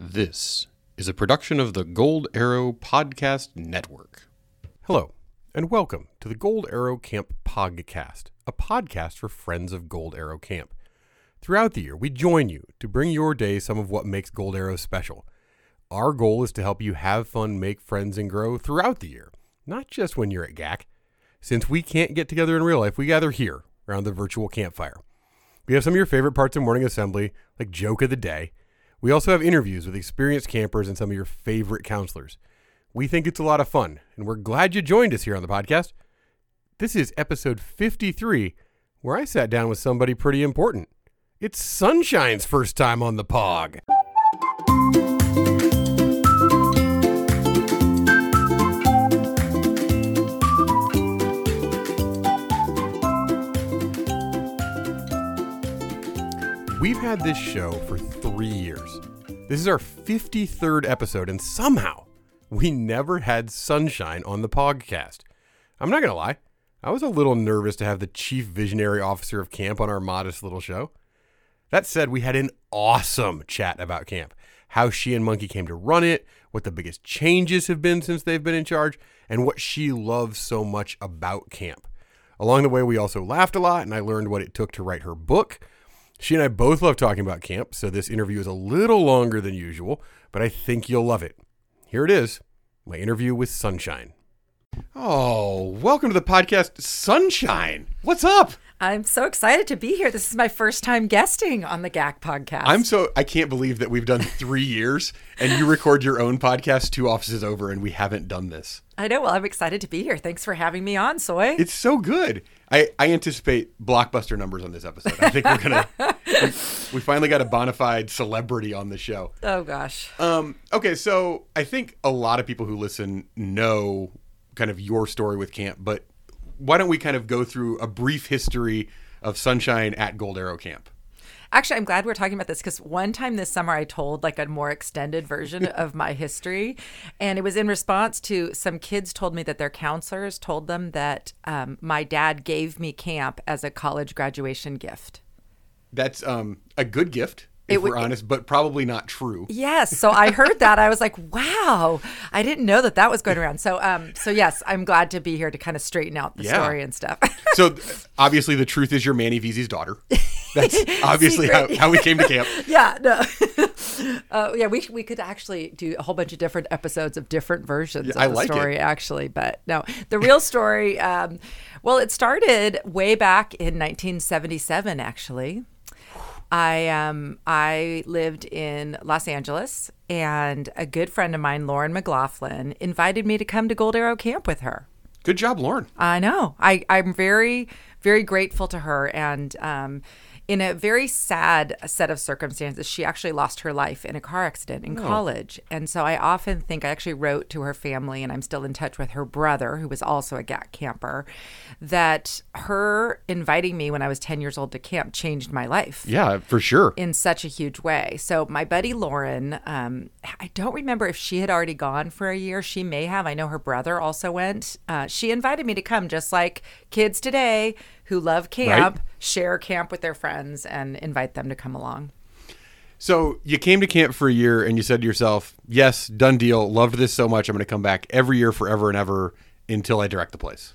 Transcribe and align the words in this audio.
This 0.00 0.66
is 0.96 1.06
a 1.06 1.14
production 1.14 1.60
of 1.60 1.72
the 1.72 1.84
Gold 1.84 2.26
Arrow 2.34 2.72
Podcast 2.72 3.50
Network. 3.54 4.24
Hello, 4.82 5.14
and 5.54 5.70
welcome 5.70 6.08
to 6.18 6.28
the 6.28 6.34
Gold 6.34 6.66
Arrow 6.72 6.96
Camp 6.96 7.32
Podcast, 7.44 8.24
a 8.44 8.52
podcast 8.52 9.18
for 9.18 9.28
friends 9.28 9.72
of 9.72 9.88
Gold 9.88 10.16
Arrow 10.16 10.36
Camp. 10.36 10.74
Throughout 11.40 11.74
the 11.74 11.82
year, 11.82 11.96
we 11.96 12.10
join 12.10 12.48
you 12.48 12.64
to 12.80 12.88
bring 12.88 13.12
your 13.12 13.36
day 13.36 13.60
some 13.60 13.78
of 13.78 13.88
what 13.88 14.04
makes 14.04 14.30
Gold 14.30 14.56
Arrow 14.56 14.74
special. 14.74 15.24
Our 15.92 16.12
goal 16.12 16.42
is 16.42 16.50
to 16.54 16.62
help 16.62 16.82
you 16.82 16.94
have 16.94 17.28
fun, 17.28 17.60
make 17.60 17.80
friends, 17.80 18.18
and 18.18 18.28
grow 18.28 18.58
throughout 18.58 18.98
the 18.98 19.08
year, 19.08 19.30
not 19.64 19.86
just 19.86 20.16
when 20.16 20.32
you're 20.32 20.44
at 20.44 20.56
GAC. 20.56 20.86
Since 21.40 21.70
we 21.70 21.82
can't 21.82 22.14
get 22.14 22.28
together 22.28 22.56
in 22.56 22.64
real 22.64 22.80
life, 22.80 22.98
we 22.98 23.06
gather 23.06 23.30
here 23.30 23.62
around 23.88 24.02
the 24.02 24.10
virtual 24.10 24.48
campfire. 24.48 24.96
We 25.68 25.74
have 25.74 25.84
some 25.84 25.92
of 25.92 25.96
your 25.96 26.04
favorite 26.04 26.32
parts 26.32 26.56
of 26.56 26.64
morning 26.64 26.84
assembly, 26.84 27.32
like 27.60 27.70
joke 27.70 28.02
of 28.02 28.10
the 28.10 28.16
day. 28.16 28.50
We 29.04 29.10
also 29.10 29.32
have 29.32 29.42
interviews 29.42 29.84
with 29.84 29.94
experienced 29.94 30.48
campers 30.48 30.88
and 30.88 30.96
some 30.96 31.10
of 31.10 31.14
your 31.14 31.26
favorite 31.26 31.84
counselors. 31.84 32.38
We 32.94 33.06
think 33.06 33.26
it's 33.26 33.38
a 33.38 33.42
lot 33.42 33.60
of 33.60 33.68
fun, 33.68 34.00
and 34.16 34.26
we're 34.26 34.36
glad 34.36 34.74
you 34.74 34.80
joined 34.80 35.12
us 35.12 35.24
here 35.24 35.36
on 35.36 35.42
the 35.42 35.46
podcast. 35.46 35.92
This 36.78 36.96
is 36.96 37.12
episode 37.18 37.60
53, 37.60 38.54
where 39.02 39.18
I 39.18 39.26
sat 39.26 39.50
down 39.50 39.68
with 39.68 39.76
somebody 39.76 40.14
pretty 40.14 40.42
important. 40.42 40.88
It's 41.38 41.62
Sunshine's 41.62 42.46
first 42.46 42.78
time 42.78 43.02
on 43.02 43.16
the 43.16 43.26
POG. 43.26 43.80
We've 56.80 56.98
had 56.98 57.20
this 57.20 57.38
show 57.38 57.72
for 57.88 57.96
three 57.96 58.46
years. 58.46 58.93
This 59.46 59.60
is 59.60 59.68
our 59.68 59.78
53rd 59.78 60.88
episode, 60.88 61.28
and 61.28 61.38
somehow 61.38 62.06
we 62.48 62.70
never 62.70 63.18
had 63.18 63.50
Sunshine 63.50 64.22
on 64.24 64.40
the 64.40 64.48
podcast. 64.48 65.18
I'm 65.78 65.90
not 65.90 66.00
going 66.00 66.10
to 66.10 66.16
lie, 66.16 66.38
I 66.82 66.90
was 66.90 67.02
a 67.02 67.08
little 67.08 67.34
nervous 67.34 67.76
to 67.76 67.84
have 67.84 68.00
the 68.00 68.06
chief 68.06 68.46
visionary 68.46 69.02
officer 69.02 69.40
of 69.40 69.50
camp 69.50 69.82
on 69.82 69.90
our 69.90 70.00
modest 70.00 70.42
little 70.42 70.60
show. 70.60 70.92
That 71.68 71.84
said, 71.84 72.08
we 72.08 72.22
had 72.22 72.36
an 72.36 72.50
awesome 72.70 73.42
chat 73.46 73.78
about 73.80 74.06
camp, 74.06 74.32
how 74.68 74.88
she 74.88 75.14
and 75.14 75.22
Monkey 75.22 75.46
came 75.46 75.66
to 75.66 75.74
run 75.74 76.04
it, 76.04 76.26
what 76.50 76.64
the 76.64 76.72
biggest 76.72 77.04
changes 77.04 77.66
have 77.66 77.82
been 77.82 78.00
since 78.00 78.22
they've 78.22 78.42
been 78.42 78.54
in 78.54 78.64
charge, 78.64 78.98
and 79.28 79.44
what 79.44 79.60
she 79.60 79.92
loves 79.92 80.38
so 80.38 80.64
much 80.64 80.96
about 81.02 81.50
camp. 81.50 81.86
Along 82.40 82.62
the 82.62 82.70
way, 82.70 82.82
we 82.82 82.96
also 82.96 83.22
laughed 83.22 83.56
a 83.56 83.60
lot, 83.60 83.82
and 83.82 83.94
I 83.94 84.00
learned 84.00 84.28
what 84.28 84.42
it 84.42 84.54
took 84.54 84.72
to 84.72 84.82
write 84.82 85.02
her 85.02 85.14
book. 85.14 85.60
She 86.20 86.34
and 86.34 86.42
I 86.42 86.48
both 86.48 86.80
love 86.80 86.96
talking 86.96 87.20
about 87.20 87.40
camp, 87.40 87.74
so 87.74 87.90
this 87.90 88.08
interview 88.08 88.40
is 88.40 88.46
a 88.46 88.52
little 88.52 89.04
longer 89.04 89.40
than 89.40 89.54
usual, 89.54 90.02
but 90.32 90.42
I 90.42 90.48
think 90.48 90.88
you'll 90.88 91.04
love 91.04 91.22
it. 91.22 91.36
Here 91.86 92.04
it 92.04 92.10
is 92.10 92.40
my 92.86 92.96
interview 92.96 93.34
with 93.34 93.48
Sunshine. 93.48 94.12
Oh, 94.94 95.62
welcome 95.70 96.10
to 96.10 96.14
the 96.14 96.22
podcast, 96.22 96.80
Sunshine. 96.80 97.88
What's 98.02 98.24
up? 98.24 98.52
I'm 98.84 99.04
so 99.04 99.24
excited 99.24 99.66
to 99.68 99.76
be 99.76 99.96
here. 99.96 100.10
This 100.10 100.28
is 100.28 100.36
my 100.36 100.46
first 100.46 100.84
time 100.84 101.06
guesting 101.06 101.64
on 101.64 101.80
the 101.80 101.88
GAC 101.88 102.20
podcast. 102.20 102.64
I'm 102.66 102.84
so 102.84 103.08
I 103.16 103.24
can't 103.24 103.48
believe 103.48 103.78
that 103.78 103.90
we've 103.90 104.04
done 104.04 104.20
three 104.20 104.62
years 104.62 105.14
and 105.38 105.58
you 105.58 105.64
record 105.64 106.04
your 106.04 106.20
own 106.20 106.38
podcast 106.38 106.90
two 106.90 107.08
offices 107.08 107.42
over 107.42 107.70
and 107.70 107.80
we 107.80 107.92
haven't 107.92 108.28
done 108.28 108.50
this. 108.50 108.82
I 108.98 109.08
know. 109.08 109.22
Well, 109.22 109.32
I'm 109.32 109.46
excited 109.46 109.80
to 109.80 109.86
be 109.88 110.02
here. 110.02 110.18
Thanks 110.18 110.44
for 110.44 110.52
having 110.52 110.84
me 110.84 110.98
on, 110.98 111.18
Soy. 111.18 111.56
It's 111.58 111.72
so 111.72 111.96
good. 111.96 112.42
I, 112.70 112.90
I 112.98 113.10
anticipate 113.10 113.82
blockbuster 113.82 114.36
numbers 114.36 114.62
on 114.62 114.72
this 114.72 114.84
episode. 114.84 115.16
I 115.18 115.30
think 115.30 115.46
we're 115.46 115.56
gonna 115.56 115.88
we, 116.26 116.42
we 116.92 117.00
finally 117.00 117.30
got 117.30 117.40
a 117.40 117.46
bona 117.46 117.72
fide 117.72 118.10
celebrity 118.10 118.74
on 118.74 118.90
the 118.90 118.98
show. 118.98 119.32
oh 119.42 119.64
gosh. 119.64 120.10
Um, 120.18 120.56
okay, 120.74 120.94
so 120.94 121.46
I 121.56 121.64
think 121.64 121.96
a 122.04 122.10
lot 122.10 122.38
of 122.38 122.46
people 122.46 122.66
who 122.66 122.76
listen 122.76 123.28
know 123.34 124.10
kind 124.54 124.70
of 124.70 124.78
your 124.78 125.06
story 125.06 125.38
with 125.38 125.52
camp, 125.52 125.78
but 125.80 126.04
why 126.58 126.78
don't 126.78 126.88
we 126.88 126.98
kind 126.98 127.16
of 127.16 127.26
go 127.26 127.44
through 127.44 127.78
a 127.78 127.86
brief 127.86 128.26
history 128.26 128.88
of 129.22 129.36
Sunshine 129.38 129.94
at 129.94 130.16
Gold 130.16 130.38
Arrow 130.38 130.56
Camp? 130.56 130.88
Actually, 131.52 131.76
I'm 131.76 131.84
glad 131.84 132.04
we're 132.04 132.14
talking 132.14 132.34
about 132.34 132.48
this 132.48 132.58
because 132.58 132.80
one 132.80 133.12
time 133.12 133.36
this 133.36 133.48
summer 133.48 133.72
I 133.72 133.84
told 133.84 134.24
like 134.24 134.40
a 134.40 134.46
more 134.46 134.72
extended 134.72 135.26
version 135.26 135.66
of 135.66 135.94
my 135.94 136.12
history, 136.12 136.76
and 137.20 137.38
it 137.38 137.42
was 137.42 137.56
in 137.56 137.68
response 137.68 138.20
to 138.22 138.52
some 138.52 138.80
kids 138.80 139.12
told 139.12 139.36
me 139.36 139.44
that 139.44 139.58
their 139.58 139.70
counselors 139.70 140.38
told 140.38 140.66
them 140.66 140.90
that 140.90 141.32
um, 141.44 141.78
my 141.80 142.02
dad 142.02 142.42
gave 142.42 142.80
me 142.80 142.92
camp 142.92 143.40
as 143.46 143.62
a 143.62 143.70
college 143.70 144.16
graduation 144.16 144.74
gift. 144.74 145.20
That's 145.92 146.26
um, 146.26 146.58
a 146.76 146.84
good 146.84 147.12
gift, 147.12 147.46
if 147.66 147.76
It 147.76 147.82
we're 147.82 147.96
honest, 147.96 148.28
but 148.28 148.46
probably 148.46 148.84
not 148.84 149.08
true. 149.08 149.46
Yes. 149.48 149.96
So 149.96 150.10
I 150.10 150.30
heard 150.30 150.58
that. 150.58 150.78
I 150.78 150.88
was 150.90 151.00
like, 151.00 151.16
wow, 151.32 152.00
I 152.32 152.42
didn't 152.42 152.66
know 152.66 152.82
that 152.82 152.94
that 152.96 153.10
was 153.10 153.22
going 153.22 153.38
around. 153.38 153.58
So, 153.58 153.80
um, 153.80 154.14
so 154.14 154.30
yes, 154.30 154.62
I'm 154.66 154.84
glad 154.84 155.10
to 155.12 155.20
be 155.20 155.36
here 155.38 155.50
to 155.50 155.56
kind 155.56 155.74
of 155.74 155.82
straighten 155.82 156.16
out 156.18 156.36
the 156.36 156.44
Yeah. 156.44 156.54
story 156.62 156.82
and 156.82 156.94
stuff. 156.94 157.18
So 157.54 157.74
obviously, 158.18 158.54
the 158.54 158.66
truth 158.66 158.92
is 158.92 159.04
you're 159.04 159.14
Manny 159.14 159.40
Veazey's 159.40 159.68
daughter. 159.68 159.96
That's 160.54 160.76
obviously 161.02 161.48
how, 161.48 161.74
how 161.76 161.90
we 161.90 161.98
came 161.98 162.18
to 162.18 162.28
camp. 162.28 162.46
yeah. 162.66 162.98
No. 163.00 163.22
uh, 164.30 164.52
yeah. 164.54 164.66
We 164.66 164.86
we 164.90 165.02
could 165.02 165.18
actually 165.20 165.68
do 165.70 165.96
a 165.98 166.02
whole 166.02 166.14
bunch 166.14 166.32
of 166.32 166.38
different 166.38 166.66
episodes 166.70 167.16
of 167.16 167.28
different 167.28 167.66
versions 167.66 168.10
of 168.10 168.16
I 168.16 168.28
the 168.28 168.34
like 168.34 168.50
it. 168.50 168.52
story, 168.52 168.78
actually. 168.78 169.28
But 169.28 169.60
no, 169.66 169.84
the 170.10 170.18
real 170.18 170.38
story. 170.40 171.00
Um, 171.00 171.38
well, 171.82 171.98
it 171.98 172.10
started 172.10 172.80
way 172.84 173.14
back 173.14 173.54
in 173.54 173.78
1977, 173.78 175.00
actually. 175.00 175.64
I 176.50 176.88
um 176.88 177.38
I 177.46 178.04
lived 178.06 178.44
in 178.44 178.96
Los 179.02 179.26
Angeles 179.28 179.90
and 180.08 180.68
a 180.76 180.86
good 180.86 181.10
friend 181.10 181.34
of 181.34 181.40
mine, 181.40 181.66
Lauren 181.66 181.92
McLaughlin, 181.92 182.74
invited 182.80 183.26
me 183.26 183.38
to 183.38 183.44
come 183.44 183.68
to 183.68 183.74
Gold 183.74 183.96
Arrow 183.96 184.16
Camp 184.16 184.46
with 184.46 184.60
her. 184.60 184.86
Good 185.24 185.38
job, 185.38 185.58
Lauren. 185.58 185.86
I 185.96 186.18
know. 186.18 186.54
I, 186.60 186.84
I'm 186.90 187.14
very, 187.14 187.66
very 188.02 188.22
grateful 188.22 188.68
to 188.68 188.80
her. 188.80 189.08
And 189.16 189.56
um, 189.58 190.02
in 190.46 190.60
a 190.60 190.74
very 190.74 191.06
sad 191.08 191.74
set 191.86 192.10
of 192.10 192.20
circumstances, 192.20 192.86
she 192.86 193.02
actually 193.04 193.32
lost 193.32 193.60
her 193.60 193.72
life 193.72 194.04
in 194.04 194.14
a 194.14 194.20
car 194.20 194.44
accident 194.44 194.84
in 194.84 194.94
college. 194.94 195.58
And 195.70 195.88
so 195.88 196.04
I 196.04 196.18
often 196.18 196.60
think 196.60 196.84
I 196.84 196.88
actually 196.88 197.14
wrote 197.14 197.48
to 197.50 197.62
her 197.62 197.72
family, 197.72 198.22
and 198.22 198.30
I'm 198.30 198.42
still 198.42 198.62
in 198.62 198.74
touch 198.74 198.98
with 198.98 199.10
her 199.12 199.24
brother, 199.24 199.76
who 199.78 199.88
was 199.88 200.02
also 200.02 200.36
a 200.36 200.42
GAC 200.42 200.70
camper, 200.70 201.24
that 201.80 202.42
her 202.54 203.22
inviting 203.26 203.76
me 203.78 203.90
when 203.90 204.02
I 204.02 204.08
was 204.08 204.18
10 204.18 204.42
years 204.42 204.58
old 204.58 204.70
to 204.72 204.78
camp 204.78 205.14
changed 205.14 205.50
my 205.50 205.64
life 205.64 206.04
Yeah, 206.06 206.38
for 206.40 206.60
sure. 206.60 206.92
in 206.96 207.14
such 207.14 207.44
a 207.44 207.48
huge 207.48 207.80
way. 207.80 208.16
So 208.18 208.46
my 208.50 208.66
buddy 208.66 208.92
Lauren, 208.92 209.58
um, 209.64 210.10
I 210.40 210.50
don't 210.52 210.74
remember 210.74 211.06
if 211.06 211.16
she 211.16 211.38
had 211.38 211.48
already 211.48 211.74
gone 211.74 212.10
for 212.10 212.28
a 212.28 212.36
year. 212.36 212.60
She 212.60 212.82
may 212.84 213.06
have. 213.06 213.26
I 213.26 213.32
know 213.32 213.48
her 213.48 213.58
brother 213.58 213.98
also 213.98 214.30
went. 214.32 214.76
Uh, 214.88 215.06
she 215.06 215.30
invited 215.30 215.64
me 215.64 215.72
to 215.74 215.82
come, 215.82 216.08
just 216.08 216.32
like 216.32 216.60
kids 216.90 217.18
today 217.18 217.74
who 218.04 218.20
love 218.20 218.50
camp, 218.50 218.96
Right. 218.96 219.04
share 219.18 219.58
camp 219.58 219.90
with 219.90 220.00
their 220.00 220.14
friends, 220.14 220.64
and 220.66 220.96
invite 220.96 221.34
them 221.34 221.48
to 221.48 221.54
come 221.54 221.74
along. 221.74 222.10
So 222.98 223.38
you 223.44 223.58
came 223.58 223.80
to 223.80 223.86
camp 223.86 224.14
for 224.14 224.28
a 224.28 224.32
year 224.32 224.64
and 224.64 224.76
you 224.76 224.82
said 224.82 225.00
to 225.02 225.06
yourself, 225.06 225.54
"Yes, 225.68 226.06
done 226.08 226.38
deal. 226.38 226.70
Loved 226.70 226.96
this 226.96 227.12
so 227.12 227.28
much. 227.28 227.48
I'm 227.48 227.54
going 227.54 227.58
to 227.60 227.64
come 227.66 227.82
back 227.82 228.06
every 228.10 228.38
year, 228.38 228.52
forever 228.52 228.88
and 228.88 228.96
ever, 228.96 229.34
until 229.68 230.00
I 230.00 230.06
direct 230.08 230.32
the 230.32 230.38
place." 230.38 230.72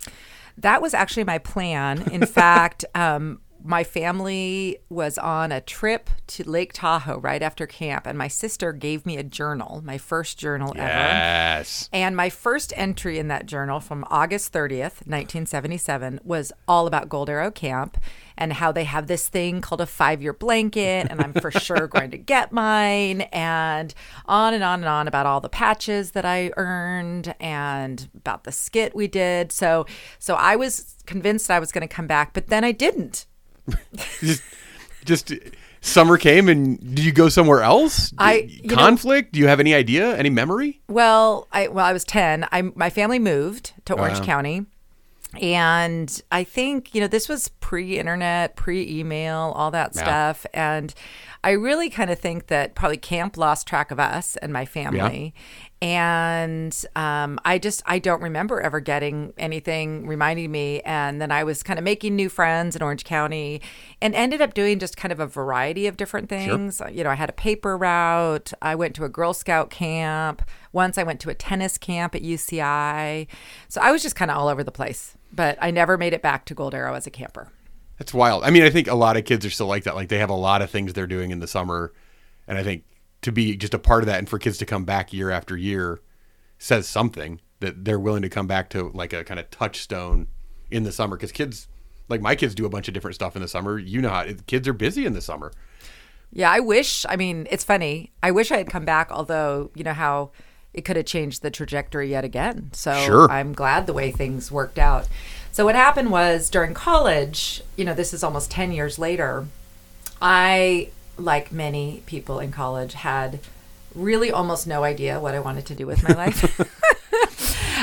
That 0.57 0.81
was 0.81 0.93
actually 0.93 1.23
my 1.23 1.37
plan. 1.37 2.03
In 2.11 2.25
fact, 2.27 2.83
um, 2.93 3.39
my 3.63 3.83
family 3.83 4.77
was 4.89 5.17
on 5.17 5.51
a 5.51 5.61
trip 5.61 6.09
to 6.27 6.49
Lake 6.49 6.73
Tahoe 6.73 7.19
right 7.19 7.41
after 7.41 7.67
camp, 7.67 8.05
and 8.07 8.17
my 8.17 8.27
sister 8.27 8.71
gave 8.71 9.05
me 9.05 9.17
a 9.17 9.23
journal, 9.23 9.81
my 9.83 9.97
first 9.97 10.37
journal 10.37 10.73
ever. 10.75 10.87
Yes. 10.87 11.89
And 11.91 12.15
my 12.15 12.29
first 12.29 12.73
entry 12.75 13.19
in 13.19 13.27
that 13.27 13.45
journal 13.45 13.79
from 13.79 14.05
August 14.09 14.53
30th, 14.53 15.05
1977, 15.05 16.19
was 16.23 16.51
all 16.67 16.87
about 16.87 17.09
Gold 17.09 17.29
Arrow 17.29 17.51
Camp 17.51 17.97
and 18.39 18.53
how 18.53 18.71
they 18.71 18.85
have 18.85 19.07
this 19.07 19.27
thing 19.27 19.59
called 19.61 19.81
a 19.81 19.85
five 19.85 20.21
year 20.21 20.33
blanket. 20.33 21.07
And 21.09 21.21
I'm 21.21 21.33
for 21.33 21.51
sure 21.51 21.87
going 21.89 22.09
to 22.11 22.17
get 22.17 22.51
mine. 22.51 23.21
And 23.33 23.93
on 24.25 24.53
and 24.53 24.63
on 24.63 24.79
and 24.79 24.87
on 24.87 25.07
about 25.07 25.25
all 25.25 25.41
the 25.41 25.49
patches 25.49 26.11
that 26.11 26.25
I 26.25 26.51
earned 26.55 27.35
and 27.39 28.09
about 28.15 28.45
the 28.45 28.51
skit 28.51 28.95
we 28.95 29.07
did. 29.07 29.51
So, 29.51 29.85
so 30.17 30.35
I 30.35 30.55
was 30.55 30.95
convinced 31.05 31.51
I 31.51 31.59
was 31.59 31.71
going 31.71 31.87
to 31.87 31.93
come 31.93 32.07
back, 32.07 32.33
but 32.33 32.47
then 32.47 32.63
I 32.63 32.71
didn't. 32.71 33.25
just, 34.19 34.43
just 35.05 35.33
summer 35.81 36.17
came 36.17 36.49
and 36.49 36.79
did 36.95 37.05
you 37.05 37.11
go 37.11 37.29
somewhere 37.29 37.61
else? 37.61 38.13
I- 38.17 38.47
you 38.49 38.69
know- 38.69 38.75
conflict. 38.75 39.31
Do 39.33 39.39
you 39.39 39.47
have 39.47 39.59
any 39.59 39.73
idea? 39.73 40.15
Any 40.17 40.29
memory? 40.29 40.81
Well, 40.87 41.47
I 41.51 41.67
well, 41.69 41.85
I 41.85 41.93
was 41.93 42.03
ten. 42.03 42.47
I 42.51 42.61
my 42.61 42.89
family 42.89 43.19
moved 43.19 43.73
to 43.85 43.93
Orange 43.93 44.21
County, 44.21 44.65
And 45.39 46.21
I 46.31 46.43
think, 46.43 46.95
you 46.95 47.01
know, 47.01 47.07
this 47.07 47.29
was 47.29 47.49
pre 47.59 47.99
internet, 47.99 48.55
pre 48.55 48.87
email, 48.99 49.53
all 49.55 49.69
that 49.71 49.91
Yeah. 49.95 50.01
stuff. 50.01 50.45
And 50.53 50.93
I 51.43 51.51
really 51.51 51.89
kind 51.89 52.09
of 52.09 52.19
think 52.19 52.47
that 52.47 52.73
probably 52.75 52.97
camp 52.97 53.37
lost 53.37 53.67
track 53.67 53.91
of 53.91 53.99
us 53.99 54.35
and 54.37 54.51
my 54.51 54.65
family. 54.65 55.33
And 55.81 56.75
um, 56.95 57.39
I 57.45 57.57
just, 57.57 57.81
I 57.85 57.99
don't 57.99 58.21
remember 58.21 58.59
ever 58.59 58.79
getting 58.81 59.31
anything 59.37 60.05
reminding 60.07 60.51
me. 60.51 60.81
And 60.81 61.21
then 61.21 61.31
I 61.31 61.43
was 61.45 61.63
kind 61.63 61.79
of 61.79 61.85
making 61.85 62.15
new 62.17 62.27
friends 62.27 62.75
in 62.75 62.81
Orange 62.81 63.05
County 63.05 63.61
and 64.01 64.13
ended 64.15 64.41
up 64.41 64.53
doing 64.53 64.79
just 64.79 64.97
kind 64.97 65.11
of 65.13 65.19
a 65.21 65.27
variety 65.27 65.87
of 65.87 65.95
different 65.95 66.27
things. 66.27 66.81
You 66.91 67.03
know, 67.05 67.09
I 67.11 67.15
had 67.15 67.29
a 67.29 67.33
paper 67.33 67.77
route, 67.77 68.51
I 68.61 68.75
went 68.75 68.93
to 68.95 69.05
a 69.05 69.09
Girl 69.09 69.33
Scout 69.33 69.69
camp. 69.69 70.41
Once 70.71 70.99
I 70.99 71.03
went 71.03 71.19
to 71.21 71.29
a 71.31 71.33
tennis 71.33 71.79
camp 71.79 72.13
at 72.13 72.21
UCI. 72.21 73.25
So 73.69 73.81
I 73.81 73.91
was 73.91 74.03
just 74.03 74.15
kind 74.15 74.29
of 74.29 74.37
all 74.37 74.47
over 74.49 74.63
the 74.63 74.71
place, 74.71 75.15
but 75.31 75.57
I 75.61 75.71
never 75.71 75.97
made 75.97 76.13
it 76.13 76.21
back 76.21 76.45
to 76.45 76.55
Gold 76.55 76.73
Arrow 76.73 76.93
as 76.93 77.07
a 77.07 77.11
camper. 77.11 77.51
That's 77.97 78.13
wild. 78.13 78.43
I 78.43 78.49
mean, 78.49 78.63
I 78.63 78.69
think 78.69 78.87
a 78.87 78.95
lot 78.95 79.17
of 79.17 79.25
kids 79.25 79.45
are 79.45 79.49
still 79.49 79.67
like 79.67 79.83
that. 79.83 79.95
Like 79.95 80.09
they 80.09 80.19
have 80.19 80.29
a 80.29 80.35
lot 80.35 80.61
of 80.61 80.69
things 80.69 80.93
they're 80.93 81.07
doing 81.07 81.31
in 81.31 81.39
the 81.39 81.47
summer, 81.47 81.93
and 82.47 82.57
I 82.57 82.63
think 82.63 82.83
to 83.21 83.31
be 83.31 83.57
just 83.57 83.73
a 83.73 83.79
part 83.79 84.03
of 84.03 84.07
that 84.07 84.19
and 84.19 84.29
for 84.29 84.39
kids 84.39 84.57
to 84.59 84.65
come 84.65 84.85
back 84.85 85.11
year 85.11 85.29
after 85.29 85.57
year 85.57 85.99
says 86.57 86.87
something 86.87 87.41
that 87.59 87.83
they're 87.83 87.99
willing 87.99 88.21
to 88.21 88.29
come 88.29 88.47
back 88.47 88.69
to 88.69 88.89
like 88.93 89.11
a 89.11 89.23
kind 89.23 89.39
of 89.39 89.49
touchstone 89.51 90.27
in 90.71 90.83
the 90.83 90.91
summer 90.91 91.17
because 91.17 91.31
kids 91.31 91.67
like 92.07 92.21
my 92.21 92.35
kids 92.35 92.55
do 92.55 92.65
a 92.65 92.69
bunch 92.69 92.87
of 92.87 92.93
different 92.93 93.15
stuff 93.15 93.35
in 93.35 93.41
the 93.41 93.47
summer. 93.47 93.77
You 93.77 94.01
know 94.01 94.09
how 94.09 94.25
kids 94.47 94.67
are 94.67 94.73
busy 94.73 95.05
in 95.05 95.13
the 95.13 95.21
summer. 95.21 95.51
Yeah, 96.31 96.51
I 96.51 96.59
wish. 96.59 97.05
I 97.09 97.15
mean, 97.15 97.47
it's 97.49 97.63
funny. 97.63 98.11
I 98.21 98.31
wish 98.31 98.51
I 98.51 98.57
had 98.57 98.69
come 98.69 98.85
back, 98.85 99.11
although, 99.11 99.71
you 99.75 99.83
know, 99.83 99.93
how 99.93 100.31
it 100.73 100.81
could 100.85 100.95
have 100.95 101.05
changed 101.05 101.41
the 101.41 101.49
trajectory 101.51 102.09
yet 102.11 102.23
again. 102.23 102.69
So 102.73 102.93
Sure. 102.93 103.31
I'm 103.31 103.53
glad 103.53 103.87
the 103.87 103.93
way 103.93 104.11
things 104.11 104.51
worked 104.51 104.77
out. 104.79 105.07
So 105.51 105.65
what 105.65 105.75
happened 105.75 106.11
was 106.11 106.49
during 106.49 106.73
college, 106.73 107.63
you 107.75 107.83
know, 107.85 107.93
this 107.93 108.13
is 108.13 108.23
almost 108.23 108.51
10 108.51 108.71
years 108.71 108.99
later, 108.99 109.47
I, 110.21 110.89
like 111.17 111.51
many 111.51 112.03
people 112.05 112.39
in 112.39 112.51
college, 112.51 112.93
had 112.93 113.39
really 113.95 114.31
almost 114.31 114.67
no 114.67 114.83
idea 114.83 115.19
what 115.19 115.33
I 115.33 115.39
wanted 115.39 115.65
to 115.67 115.75
do 115.75 115.87
with 115.87 116.03
my 116.07 116.13
life. 116.13 116.61